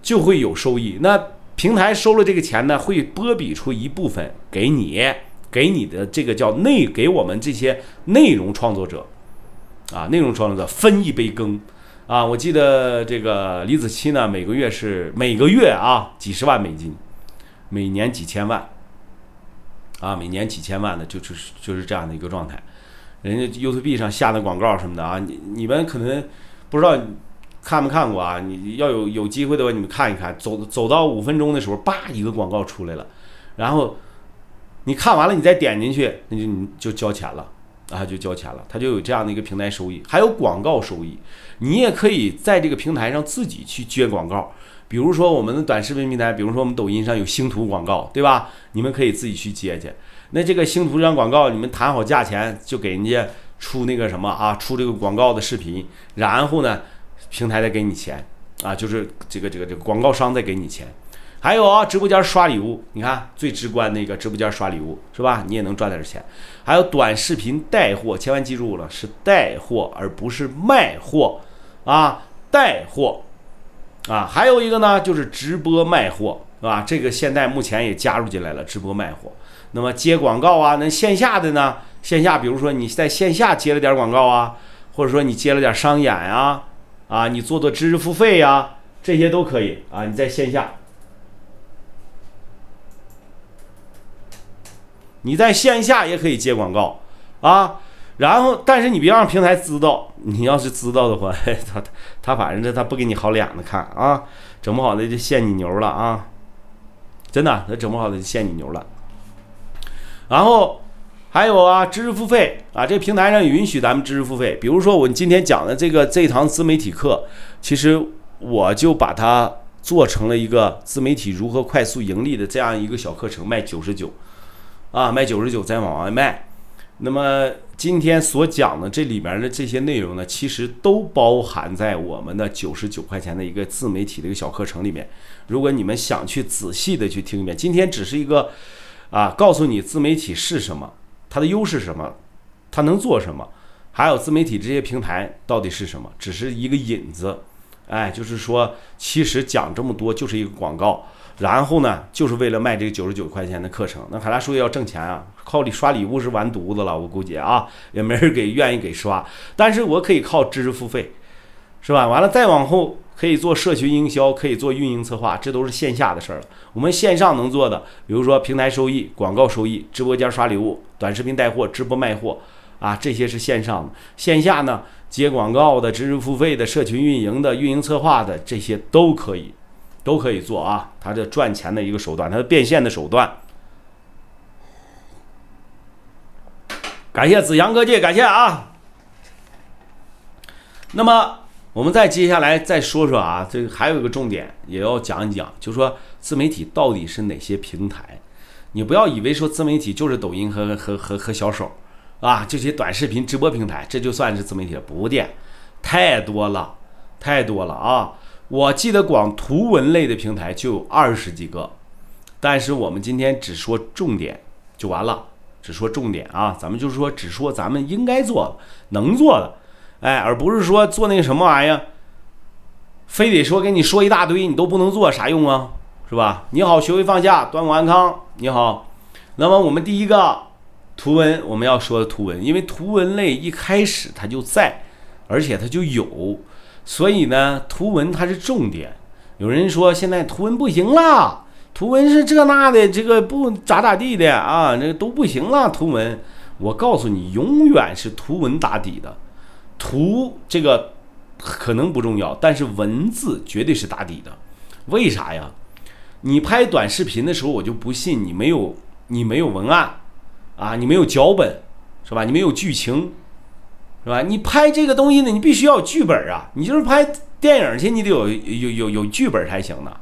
[0.00, 0.98] 就会有收益。
[1.00, 1.20] 那
[1.56, 5.02] 平台收了这个钱呢，会拨比出一部分给你，
[5.50, 9.04] 给你的这个叫内给我们这些内容创作者。
[9.92, 11.60] 啊，内容创作者分一杯羹，
[12.08, 16.92] 啊，我记得这个李子柒呢，每个月是每个月啊几十万美金，
[17.68, 18.68] 每年几千万，
[20.00, 22.60] 啊，每年几千万的，就就是就是这样的一个状态。
[23.22, 26.24] 人家 YouTube 上下的广告什么的啊，你你们可能
[26.68, 27.00] 不知道
[27.66, 28.38] 看没看过啊？
[28.38, 30.38] 你要有有机会的话，你们看一看。
[30.38, 33.04] 走走到五分钟的时候，叭一个广告出来了，
[33.56, 33.96] 然后
[34.84, 37.50] 你看完了，你再点进去，那就你就交钱了。
[37.90, 41.18] 啊，就交钱了，他就有这样的一个平台收益，还有广告收益。
[41.58, 44.52] 你也可以在这个平台上自己去接广告，
[44.86, 48.50] 比如说我们的短视频平台，比如说我们抖音上有星图广告，对吧？
[48.72, 49.92] 你们可以自己去接去。
[50.30, 53.26] 那这个星图上广告，你们谈好价钱，就给人家
[53.60, 56.82] 出那个什么啊，出这个广告的视频，然后呢，
[57.30, 58.26] 平台在给你钱
[58.62, 60.86] 啊，就是这个这个这个广告商在给你钱。
[61.38, 65.44] 还有啊，直播间刷礼物，你看最直观的一个直播间刷礼物是吧？
[65.46, 66.24] 你也能赚点钱。
[66.64, 71.40] 还有短视频带货，千万记住了，是带货而不是卖货
[71.84, 73.22] 啊，带货
[74.08, 74.26] 啊。
[74.26, 76.82] 还有一个呢，就是直播卖货，是吧？
[76.84, 79.30] 这个现在目前也加入进来了，直播卖货。
[79.72, 81.76] 那么接广告啊，那线下的呢？
[82.02, 84.56] 线下比如说你在线下接了点广告啊，
[84.94, 86.64] 或者说你接了点商演啊，
[87.08, 90.04] 啊，你做做知识付费呀，这些都可以啊。
[90.04, 90.72] 你在线下。
[95.22, 97.00] 你在线下也可以接广告
[97.40, 97.80] 啊，
[98.18, 101.32] 然后但是你别让平台知道，你要是知道的话，
[101.72, 101.82] 他
[102.22, 104.22] 他反正这他不给你好脸子看啊，
[104.62, 106.28] 整不好的就限你牛了啊，
[107.32, 108.86] 真的，他整不好的就限你牛了。
[110.28, 110.80] 然后
[111.30, 117.24] 还有啊，知识付费啊，这个平台上允许咱们知识付费，比如说我今天讲的这个这堂自媒体课，
[117.60, 118.00] 其实
[118.38, 124.12] 我就把它做成了一个自媒体如何快速盈利的这样一个小课程，卖九十九。
[124.92, 126.48] 啊，卖九十九再往外卖。
[126.98, 135.06] 那么今天所讲的这里边的这些内容呢，其实都包含在我们的九十九块钱的一个自媒体的一个小课程里面。
[135.48, 138.48] 如果你们想去仔细的去听一遍，今天只是一个
[139.10, 140.90] 啊，告诉你自媒体是什么，
[141.28, 142.14] 它的优势是什么，
[142.70, 143.48] 它能做什么，
[143.92, 147.38] 还有自媒体这些平台到底是什么，只是一个引子。
[147.88, 151.06] 哎，就是说，其实讲这么多就是一个广告。
[151.38, 154.02] 然后呢，就是为了卖这个九十九块钱的课程。
[154.10, 159.24] 那海拉叔要挣钱啊，靠你刷礼物是完犊子了，我估计啊，也没人给愿意给刷。
[159.54, 161.12] 但是我可以靠知识付费，
[161.82, 162.08] 是吧？
[162.08, 166.44] 完了再往后可以做社群营销，可以做运营策划，这都是线下的事儿了。
[166.74, 172.38] 我们线上能做的，比如说平台收益、广告收益、直播间刷礼物、短视频带货、直播卖货
[172.78, 173.90] 啊，这些是线上的。
[174.18, 179.54] 线下呢，接广告的、知识付费的、社群运营的、运营策划的，这些都可以，
[180.04, 180.92] 都可以做啊。
[181.00, 183.38] 它这赚钱的一个手段，它的变现的手段。
[187.12, 188.74] 感谢子阳科技，感谢啊。
[190.92, 191.38] 那么
[191.76, 198.18] 我们再接下来再说说啊，这个还有一个重点也要讲一讲，就说自媒体到底是哪些平台？
[198.72, 201.70] 你不要以为说自媒体就是抖音和和和和小手
[202.20, 204.80] 啊，这些短视频直播平台，这就算是自媒体了？
[204.80, 205.28] 不的，
[205.82, 206.76] 太多了，
[207.20, 208.14] 太多了啊！
[208.48, 211.72] 我记得光图文类的平台就有二十几个，
[212.40, 214.40] 但是我们今天只说重点
[214.78, 215.26] 就完了。
[215.60, 218.58] 只说重点啊，咱们就是说，只说咱们应该做、
[218.90, 219.56] 能做的，
[220.06, 221.80] 哎，而不是说做那个什么玩意儿，
[223.08, 225.70] 非得说跟你说一大堆，你都不能做，啥用啊？
[226.08, 226.44] 是吧？
[226.50, 228.20] 你好，学会放下，端午安康。
[228.36, 228.88] 你好，
[229.34, 230.42] 那么我们第一个
[230.96, 234.84] 图文，我们要说的图文，因为图文类一开始它就在，
[235.26, 236.38] 而且它就有，
[236.84, 238.96] 所以呢，图文它是重点。
[239.38, 241.46] 有人说现在图文不行了。
[241.74, 245.68] 图文是这那的，这个不咋咋地的啊，那都不行了。
[245.68, 246.20] 图文，
[246.58, 249.16] 我告诉你，永远是图文打底的。
[249.78, 250.92] 图这个
[251.38, 254.32] 可能不重要，但是文字绝对是打底的。
[254.86, 255.50] 为啥呀？
[256.22, 258.74] 你拍短视频的时候，我就不信你没有
[259.08, 260.00] 你没有文案
[260.56, 261.62] 啊，你没有脚本
[262.04, 262.24] 是吧？
[262.24, 263.12] 你没有剧情
[264.02, 264.22] 是吧？
[264.22, 266.50] 你拍这个东西呢，你必须要有剧本啊。
[266.54, 267.06] 你就是拍
[267.38, 269.94] 电影去，你得有有有有剧本才行呢。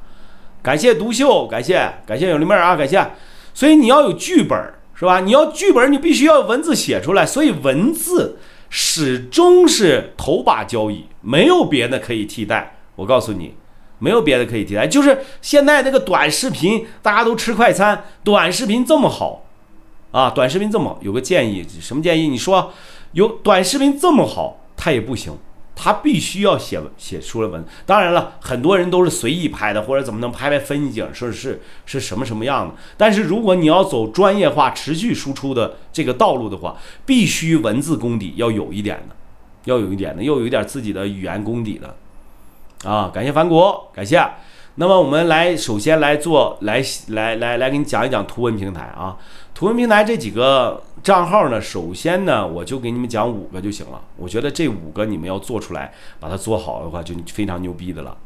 [0.62, 3.04] 感谢独秀，感谢感谢有丽妹儿啊，感谢。
[3.52, 4.58] 所以你要有剧本
[4.94, 5.20] 是吧？
[5.20, 7.26] 你要剧本，你必须要文字写出来。
[7.26, 8.38] 所以文字
[8.76, 12.76] 始终是头把交椅，没有别的可以替代。
[12.96, 13.54] 我告诉你，
[14.00, 14.84] 没有别的可以替代。
[14.84, 19.44] 就是现在那个短视频，大家都吃快餐，短视频这么好
[20.10, 22.26] 啊，短视频这么，有个建议，什么建议？
[22.26, 22.72] 你说
[23.12, 25.38] 有短视频这么好，它也不行。
[25.76, 32.74] 他必须要写文写出了文，当然了，很多人都是随意拍的，或者怎么能拍拍风景，说是是什么什么样的。
[32.96, 39.16] 但是如果你要走专业化、持续输出的这个道路的话，必须文字功底要有一点的，
[39.64, 41.96] 要有一点的，又有一点自己的语言功底的。
[42.88, 43.60] 啊，感谢凡谷，
[43.92, 44.22] 感谢。
[44.76, 49.16] 那么我们来首先来做，来来来来给你讲一讲图文平台啊。
[49.54, 54.00] 图文平台这几个账号呢，首先呢，我就给你们讲五个就行了。
[54.16, 58.16] 我觉得这五个你们要做出来，把它做好的话，就非常牛逼的了。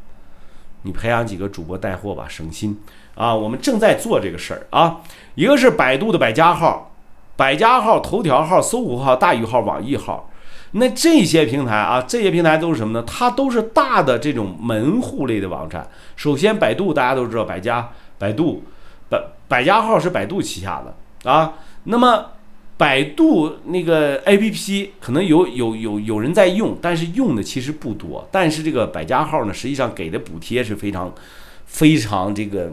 [0.81, 2.81] 你培养几个主播带货吧，省心
[3.13, 3.35] 啊！
[3.35, 5.01] 我们正在做这个事儿啊。
[5.35, 6.91] 一个是百度的百家号、
[7.35, 10.28] 百家号、头条号、搜狐号、大鱼号、网易号。
[10.71, 13.03] 那这些平台啊，这些平台都是什么呢？
[13.07, 15.87] 它都是大的这种门户类的网站。
[16.15, 18.63] 首先，百度大家都知道，百家、百度、
[19.09, 21.29] 百百家号是百度旗下的。
[21.29, 21.55] 啊，
[21.85, 22.25] 那么
[22.77, 28.27] 百度那个 APP 可能有有有有人在用，但是用的其实不多。
[28.31, 31.11] 但是这个百家号呢，实际上给的补贴是非常
[31.65, 32.71] 非常这个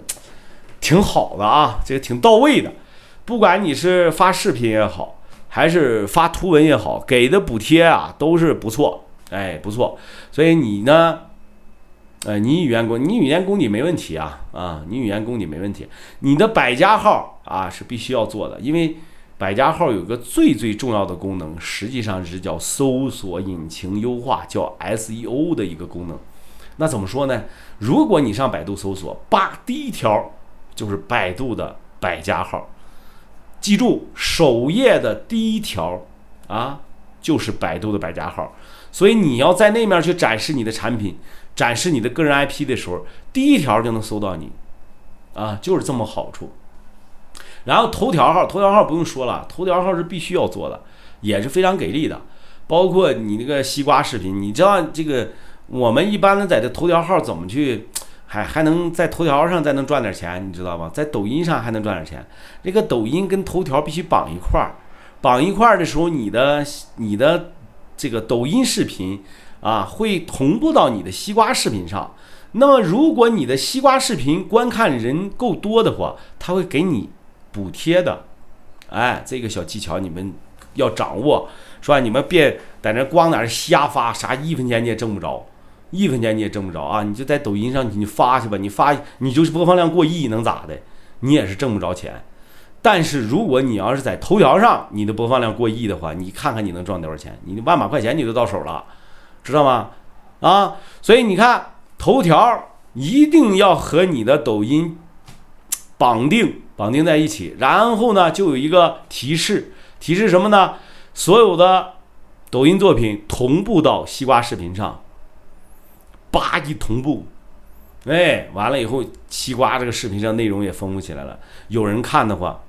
[0.81, 2.73] 挺好的啊，这个挺到位的。
[3.25, 5.16] 不管你是发视频也好，
[5.57, 9.99] 还是发图文也好，给的补贴啊都是不错，哎，不错。
[10.31, 11.21] 所以你呢？
[12.27, 15.89] 呃，你语言功，你语言功底没问题啊，啊，你语言功底没问题。
[16.19, 18.99] 你的百家号啊是必须要做的，因为
[19.39, 26.19] 百家号有个最最重要的功能，实际上是叫搜索引擎优化，叫 SEO 的一个功能。
[26.77, 27.45] 那怎么说呢？
[27.79, 30.33] 如果你上百度搜索，叭，第一条
[30.75, 32.69] 就是百度的百家号，
[33.61, 36.03] 记住首页的第一条
[36.47, 36.81] 啊
[37.21, 38.55] 就是百度的百家号，
[38.93, 41.19] 所以你要在那面去展示你的产品。
[41.57, 44.53] 展示你的个人 IP 的时候，第一条就能搜到你，
[45.33, 46.53] 啊，就是这么好处。
[47.65, 50.83] 然后头条号，头条号不用说了，头条号是必须要做的，
[51.23, 52.21] 也是非常给力的。
[52.67, 55.31] 包括你那个西瓜视频，你知道这个
[55.69, 57.89] 我们一般的在这头条号怎么去，
[58.27, 60.91] 还还能在头条上再能赚点钱，你知道吗？
[60.93, 62.27] 在抖音上还能赚点钱。
[62.63, 64.75] 这个抖音跟头条必须绑一块儿，
[65.21, 66.65] 绑一块儿的时候，你的
[66.97, 67.53] 你的
[67.97, 69.23] 这个抖音视频。
[69.63, 72.15] 啊，会同步到你的西瓜视频上。
[72.53, 77.09] 那么，如果你的西瓜视频观看人够多的话，他会给你
[77.51, 78.23] 补贴的。
[78.91, 80.33] 哎，这个小技巧你们
[80.75, 81.49] 要掌握，
[81.81, 81.99] 是吧？
[81.99, 85.45] 你们别在那光在那瞎发，啥一分钱你也挣不着，
[85.91, 87.03] 一分钱你也挣不着啊！
[87.03, 90.79] 你就在抖音上你发去吧，你发你就是播放量过亿能咋的？
[91.21, 92.25] 你也是挣不着钱。
[92.83, 97.39] 但是如果你要是在头条上，你的播放量过亿的话，你看看你能赚多少钱？
[97.45, 98.85] 你万把块钱你都到手了。
[99.43, 99.91] 知道吗？
[100.41, 104.99] 啊，所以你看，头条一定要和你的抖音
[105.97, 110.75] 绑定绑定在一起，然后呢，就有一个提示，提示什么呢？
[111.15, 111.95] 所有的
[112.51, 115.01] 抖音作品同步到西瓜视频上，
[116.39, 117.25] 叭一同步，
[118.05, 122.61] 哎，完了以后，西瓜这个视频上内容也丰富起来了，有人看的话，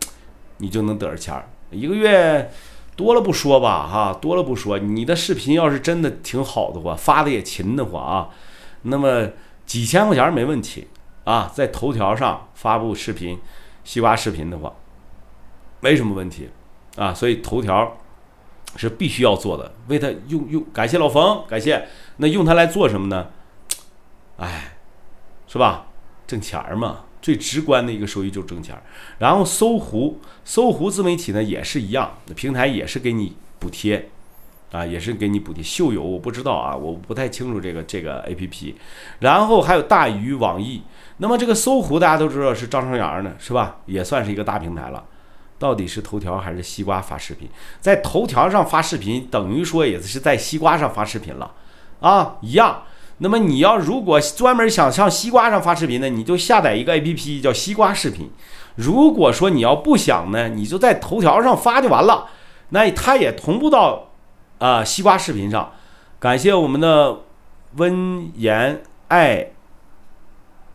[0.60, 2.50] 你就能得着钱儿，一个月。
[2.96, 4.80] 多了不说吧，哈，多了不说。
[4.80, 8.30] 你的视频要是真的挺好的话，发的也勤的话啊，
[8.82, 9.28] 那么
[9.68, 10.88] 几千块钱没问题
[11.24, 11.52] 啊。
[11.54, 13.38] 在头条上发布视频，
[13.84, 14.74] 西瓜视频的话，
[15.80, 16.50] 没什么问题
[16.96, 17.14] 啊。
[17.14, 17.98] 所以头条
[18.76, 19.72] 是必须要做的。
[19.90, 21.88] 为他用用，感谢老冯，感谢。
[22.16, 23.28] 那用它来做什么呢？
[24.38, 24.78] 哎，
[25.48, 25.88] 是吧？
[26.26, 27.02] 挣钱儿嘛。
[27.20, 28.82] 最直观的一个收益就是挣钱儿，
[29.18, 34.10] 然后搜狐，搜狐自媒体呢也是一样，平台也是给你补贴，
[34.72, 35.62] 啊，也是给你补贴。
[35.62, 38.76] 秀友我不知道啊，我不太清楚这个这个 A P P，
[39.20, 40.84] 然后还有大鱼网易，
[41.18, 43.78] 那么这个搜狐大家都知道是张成阳的，是吧？
[43.88, 45.04] 也算是一个大平台了。
[45.60, 47.50] 到底是头条还是西瓜发视频？
[47.82, 51.52] 在头条上发视频，等于说也是在西瓜上发视频了，
[52.00, 52.84] 啊，一样。
[53.20, 58.30] 那么你要如果专门想上西瓜上发视频呢，你就下载一个 A P P 叫西瓜视频。
[58.76, 62.28] 如果说你要不想呢，你就在头条上发就完了，
[62.70, 64.10] 那它也同步到
[64.60, 65.72] 啊西瓜视频上。
[66.20, 67.22] 感谢我们的
[67.78, 69.48] 温言爱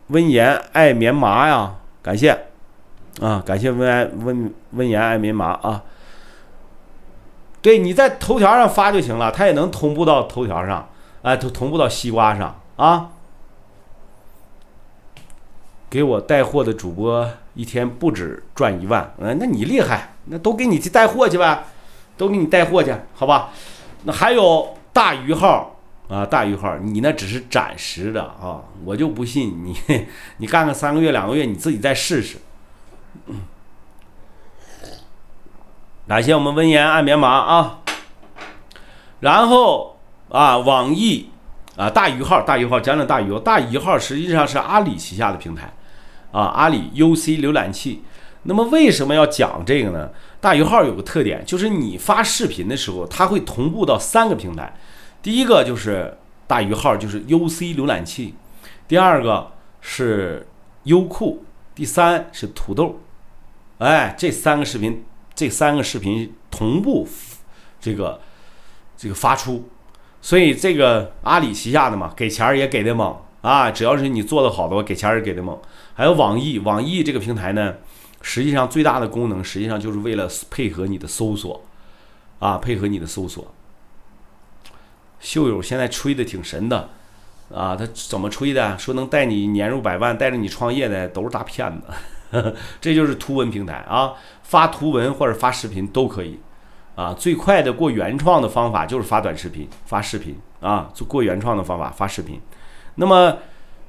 [0.07, 2.47] 温言爱棉麻呀，感谢
[3.21, 5.83] 啊，感谢温爱温温言爱棉麻啊。
[7.61, 10.89] 对你在头条上发就行了，它也能同步到头条上。
[11.23, 13.09] 哎，都同步到西瓜上啊！
[15.89, 21.63] 给我带货的主播一天不止赚一万，嗯，那你厉害，那都给你去带货去呗，
[22.17, 23.51] 都给你带货去，好吧？
[24.03, 25.77] 那还有大鱼号
[26.09, 30.05] 啊，大鱼号，你那只是暂时的啊，我就不信你，
[30.39, 32.37] 你干个三个月两个月，你自己再试试。
[36.05, 37.79] 感谢我们温言爱棉麻啊，
[39.21, 39.92] 然后。
[40.33, 41.29] 啊，网易
[41.77, 43.37] 啊，大鱼号，大鱼号，讲讲大鱼号。
[43.37, 45.71] 大鱼号实际上是阿里旗下的平台，
[46.31, 48.01] 啊，阿里 UC 浏览器。
[48.41, 50.09] 那么为什么要讲这个呢？
[50.41, 54.75] 大鱼号有个特点，就是你发视频的时候，它会同步到三个平台。
[55.21, 56.17] 第一个就是
[56.47, 58.33] 大鱼号，就是 UC 浏览器；
[58.87, 60.47] 第二个是
[60.85, 61.43] 优酷；
[61.75, 62.99] 第三是土豆。
[63.77, 65.05] 哎，这三个视频，
[65.35, 67.07] 这三个视频同步
[67.79, 68.19] 这个
[68.97, 69.69] 这个发出。
[70.23, 73.69] 所以这个阿里旗下的嘛，给钱儿也给的猛啊！
[73.69, 75.59] 只要是你做的好的话，给钱儿也给的猛。
[75.93, 77.75] 还有网易，网易这个平台呢，
[78.21, 81.61] 实际上最大的功能，实际上就是为了配合你的搜索，
[82.39, 83.53] 啊，配合你的搜索。
[85.19, 86.89] 秀友现在吹的挺神的，
[87.53, 88.79] 啊，他怎么吹的？
[88.79, 92.55] 说能带你年入百万，带着你创业的都是大骗子。
[92.79, 96.39] 这就是图文平台啊，发图文或者发视频都可以。
[96.95, 102.39] 啊，最快的过原创的方法就是发短视频、发视频啊，做过原创的方法发视频。
[102.95, 103.37] 那么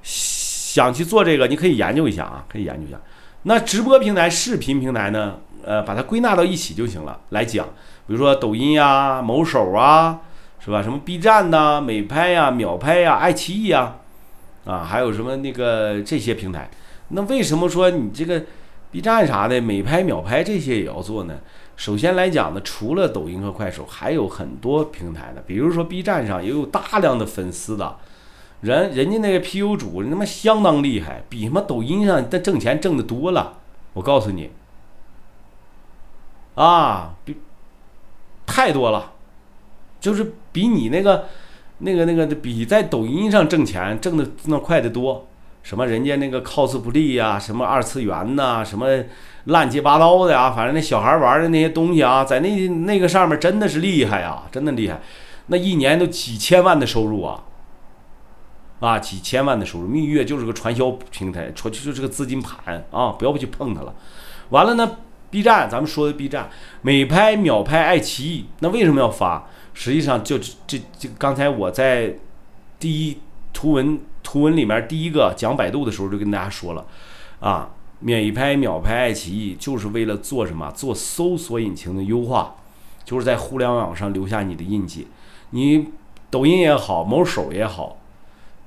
[0.02, 2.98] 想去做这个，你可以研究一下啊，可以研究一下。
[3.42, 5.36] 那直播平台、视频平台呢？
[5.66, 7.18] 呃，把它归纳到一起就行了。
[7.30, 7.66] 来讲，
[8.06, 10.20] 比如说抖音呀、某手啊，
[10.58, 10.82] 是吧？
[10.82, 13.94] 什么 B 站呐、美拍呀、秒拍呀、爱奇艺呀，
[14.66, 16.70] 啊，还有什么那个这些平台。
[17.08, 18.42] 那为什么说你这个
[18.94, 21.40] B 站啥的、美拍、秒拍这些也要做呢？
[21.74, 27.96] 首先来讲呢，除了抖音和快手，还有很多平台的，比如说 B 站上也有大量的粉丝的，
[28.60, 33.58] 人人家那个 PU 主他妈相当厉害，比他妈抖音上的挣钱挣的多了。
[33.94, 34.50] 我告诉你，
[36.54, 37.36] 啊，比
[38.46, 39.14] 太多了，
[39.98, 41.24] 就是比你那个
[41.78, 45.26] 那个那个比在抖音上挣钱挣的那快的多。
[45.64, 48.86] 什么人家那个 cosplay 呀，什么二次元呐，什么
[49.44, 55.00] 乱七八糟的啊，反正那小孩玩的那些东西啊，在那那个上面真的是厉害呀，真的厉害，
[55.46, 57.44] 那一年都几千万的收入啊，
[58.80, 59.88] 啊，几千万的收入。
[59.88, 63.94] 蜜月就是个传销平台，传就是个资金盘啊，不要不去碰它了。
[64.50, 64.98] 完了呢
[65.30, 66.50] ，B 站，咱们说的 B 站，
[66.82, 69.46] 美拍、秒拍、爱奇艺，那为什么要发？
[69.72, 72.16] 实际上就这这刚才我在
[72.78, 73.18] 第一
[73.54, 73.98] 图文。
[74.24, 76.84] 图文里面第一个讲百度的时候就跟大家说了，
[77.38, 77.70] 啊，
[78.00, 80.72] 美拍、秒拍、爱奇艺就是为了做什么？
[80.72, 82.56] 做搜索引擎的优化，
[83.04, 85.06] 就是在互联网上留下你的印记。
[85.50, 85.90] 你
[86.30, 87.98] 抖音也好，某手也好，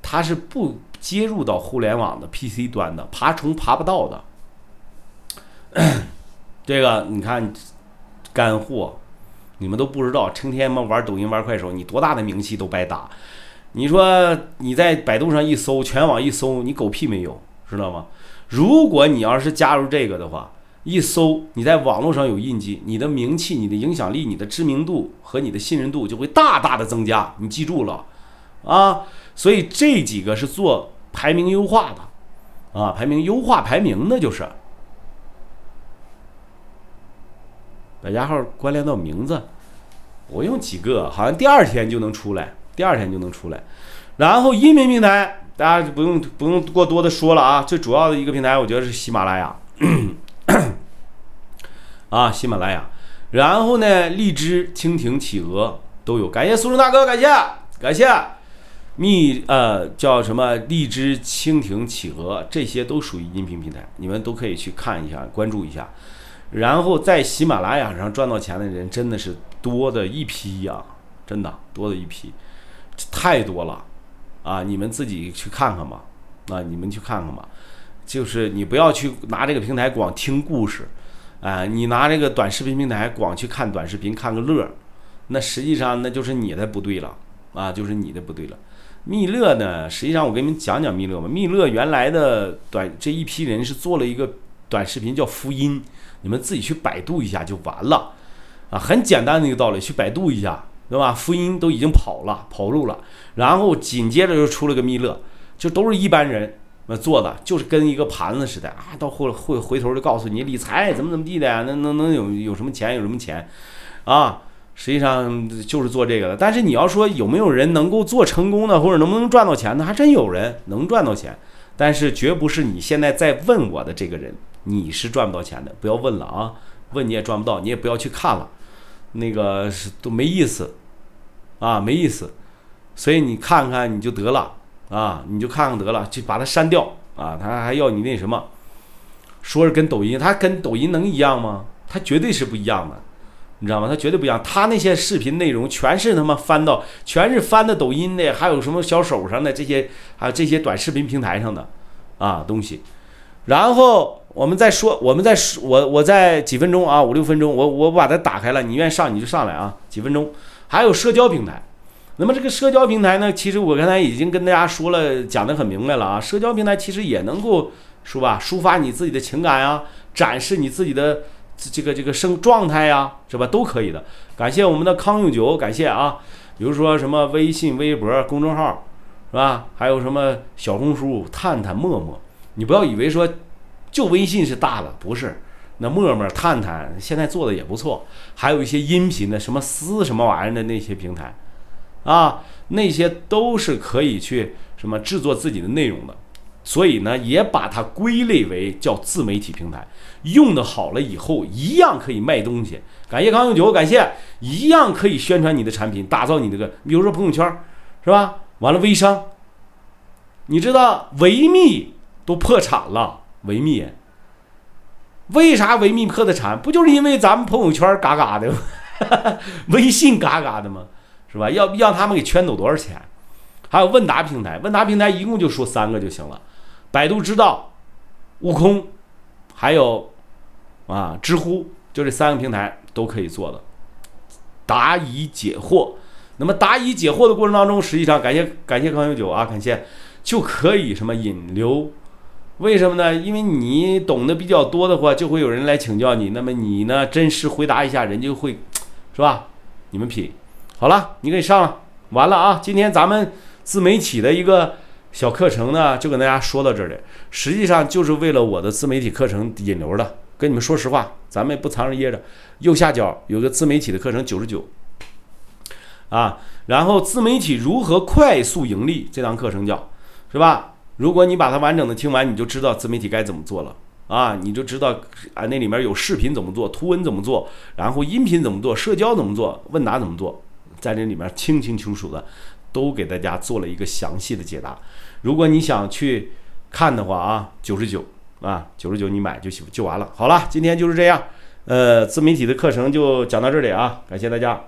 [0.01, 4.23] 它是不接入到互联网的 PC 端的，爬虫爬不到的。
[6.65, 7.53] 这个你看，
[8.31, 8.97] 干货，
[9.57, 13.09] 你们都不知道，成天嘛玩抖音、玩快手，你多大的名气都白搭。
[13.77, 18.07] 你说你在百度上一搜，全网一搜，你狗屁没有，知道吗？
[18.47, 20.51] 如果你要是加入这个的话，
[20.83, 27.35] 一搜你在网络上有印记，你的名气、你的影响力、你的知名度和你的信任度就会大大的增加。
[27.37, 28.03] 你记住了
[28.65, 29.03] 啊！
[29.35, 34.49] 所以这几个是做排名优化的啊，排名优化排名的就是
[38.01, 39.43] 百家号关联到名字，
[40.29, 43.61] 我用几个，好像第二天就能出来，第二天就能出来。
[44.15, 45.41] 然后音频平台。
[45.57, 49.55] 大家就不用不用过多的说了啊，最主要的一个平台，我觉得是喜马拉雅，
[52.11, 52.87] 啊，喜马拉雅，
[53.31, 56.29] 然后呢，荔枝、蜻蜓、企鹅都有。
[56.29, 57.25] 感谢苏州大哥，感谢
[57.79, 58.07] 感谢，
[58.97, 65.89] 蜜呃叫什么荔枝、蜻蜓、企鹅，这些都属于音频平台，你们都可以去看一下，关注一下。
[66.51, 70.83] 然后在喜马拉雅上赚到钱的人真的是多的一批呀，
[71.25, 72.31] 真的多的一批，
[73.11, 73.83] 太多了。
[74.43, 76.05] 啊，你们自己去看看吧，
[76.49, 77.45] 啊，你们去看看吧，
[78.05, 80.87] 就是你不要去拿这个平台光听故事，
[81.41, 84.65] 啊，你拿这个短视频平台光去看短视频看个乐，
[85.27, 87.13] 那实际上那就是你的不对了，
[87.53, 88.57] 啊，就是你的不对了。
[89.03, 91.27] 蜜乐呢，实际上我给你们讲讲蜜乐吧。
[91.27, 94.31] 蜜乐原来的短这一批人是做了一个
[94.69, 95.83] 短视频叫福音，
[96.21, 98.13] 你们自己去百度一下就完了，
[98.69, 100.63] 啊，很简单的一个道理，去百度一下。
[100.89, 101.13] 对吧？
[101.13, 102.97] 福音都已经跑了，跑路了，
[103.35, 105.19] 然后紧接着就出了个密勒，
[105.57, 106.57] 就都是一般人
[106.87, 108.95] 那做的，就是跟一个盘子似的啊。
[108.97, 113.49] 到后会回头就告诉你理财怎么怎么地的，能能能有有什么钱有什么钱，
[114.05, 114.43] 啊，
[114.75, 116.37] 实际上就是做这个的。
[116.37, 119.83] 但是你要说有没有人能够做成功的，或者能不能赚到钱呢？
[119.83, 121.37] 还真有人能赚到钱，
[121.75, 124.33] 但是绝不是你现在在问我的这个人，
[124.63, 126.53] 你是赚不到钱的，不要问了啊，
[126.93, 128.47] 问你也赚不到，你也不要去看了。
[129.17, 130.75] 那个是都没意思，
[131.59, 132.31] 啊，没意思，
[132.95, 134.55] 所以你看看你就得了
[134.89, 137.37] 啊，你就看看得了，就把它删掉啊。
[137.41, 138.49] 他还要你那什么，
[139.41, 141.65] 说是跟抖音，他跟抖音能一样吗？
[141.87, 143.01] 他绝对是不一样的，
[143.59, 143.87] 你知道吗？
[143.87, 144.39] 他绝对不一样。
[144.43, 151.67] 他那些视频内容全是他妈翻到，全是翻的抖音的，还有什么小手上的这些，还有这些短视频平台上的
[152.19, 152.83] 啊东西，
[153.47, 154.13] 然后。
[154.37, 160.29] 我们再说，我们再说，我我在几分钟啊，五六分钟，我我把它打开了，你愿意上你就上来啊，几分钟。
[160.67, 161.63] 还有社交平台，
[162.17, 166.19] 那么这个社交平台呢，其实我刚才已经跟大家说了，讲得很明白了啊。
[166.19, 167.71] 社交平台其实也能够
[168.03, 169.81] 说吧，抒发你自己的情感呀，
[170.13, 171.21] 展示你自己的
[171.57, 173.47] 这个这个生状态呀，是吧？
[173.47, 174.03] 都可以的。
[174.35, 176.17] 感谢我们的康永久，感谢啊。
[176.59, 178.83] 比如说什么微信、微博公众号，
[179.31, 179.65] 是吧？
[179.77, 182.21] 还有什么小红书、探探、陌陌，
[182.57, 183.27] 你不要以为说。
[183.89, 185.41] 就微信是大了，不是？
[185.77, 188.05] 那陌陌、探探现在做的也不错，
[188.35, 191.33] 还有一些音频的，什么私什么玩意儿的那些平台，
[192.03, 196.13] 啊，那些都是可以去什么制作自己的内容的。
[196.63, 199.87] 所以呢，也把它归类为叫自媒体平台，
[200.23, 202.81] 用的好了以后，一样可以卖东西。
[203.09, 207.45] 感谢康永久，感谢，一样可以宣传你的产品，打造你这个，比如说朋友圈，
[208.03, 208.39] 是吧？
[208.59, 209.23] 完了微商，
[210.47, 211.93] 你知道维密
[212.27, 213.21] 都破产了。
[213.43, 213.87] 维密，
[215.27, 216.61] 为啥维密破的产？
[216.61, 218.57] 不就是因为咱们朋友圈嘎嘎的吗？
[219.69, 220.87] 微信嘎嘎的吗？
[221.31, 221.49] 是吧？
[221.49, 223.01] 要让他们给圈走多少钱？
[223.69, 226.41] 还有问答平台，问答平台一共就说三个就行了：
[226.91, 227.71] 百度知道、
[228.39, 228.87] 悟空，
[229.53, 230.11] 还有
[230.87, 233.61] 啊知乎，就这三个平台都可以做的
[234.65, 235.93] 答疑解惑。
[236.37, 239.85] 那么答疑解惑的过程当中，实际上感谢感谢康永久啊，感谢
[240.23, 241.91] 就可以什么引流。
[242.59, 243.13] 为什么呢？
[243.13, 246.29] 因为你懂得比较多的话，就会有人来请教你。
[246.29, 248.59] 那么你呢，真实回答一下，人就会，
[249.13, 249.47] 是吧？
[249.91, 250.31] 你们品
[250.79, 251.81] 好了，你可以上了。
[252.09, 252.59] 完了啊！
[252.63, 253.33] 今天咱们
[253.63, 254.75] 自媒体的一个
[255.11, 256.95] 小课程呢，就跟大家说到这里。
[257.29, 260.15] 实际上就是为了我的自媒体课程引流的。
[260.37, 262.21] 跟你们说实话，咱们也不藏着掖着。
[262.59, 264.67] 右下角有个自媒体的课程，九十九
[266.09, 266.39] 啊。
[266.67, 269.89] 然后自媒体如何快速盈利，这堂课程叫，
[270.31, 270.73] 是吧？
[270.97, 273.75] 如果你把它完整的听完，你就知道自媒体该怎么做了
[274.07, 274.37] 啊！
[274.41, 274.99] 你就知道
[275.33, 280.41] 啊，那里面有视频怎么做，图文怎么做，然后音频怎么做，社交怎么做，问答怎么做，
[280.79, 282.25] 在这里面清清楚楚的
[282.71, 284.77] 都给大家做了一个详细的解答。
[285.21, 286.31] 如果你想去
[286.71, 288.03] 看的话啊，九十九
[288.41, 290.09] 啊，九十九你买就行就完了。
[290.15, 291.21] 好了，今天就是这样，
[291.65, 294.59] 呃，自媒体的课程就讲到这里啊，感谢大家。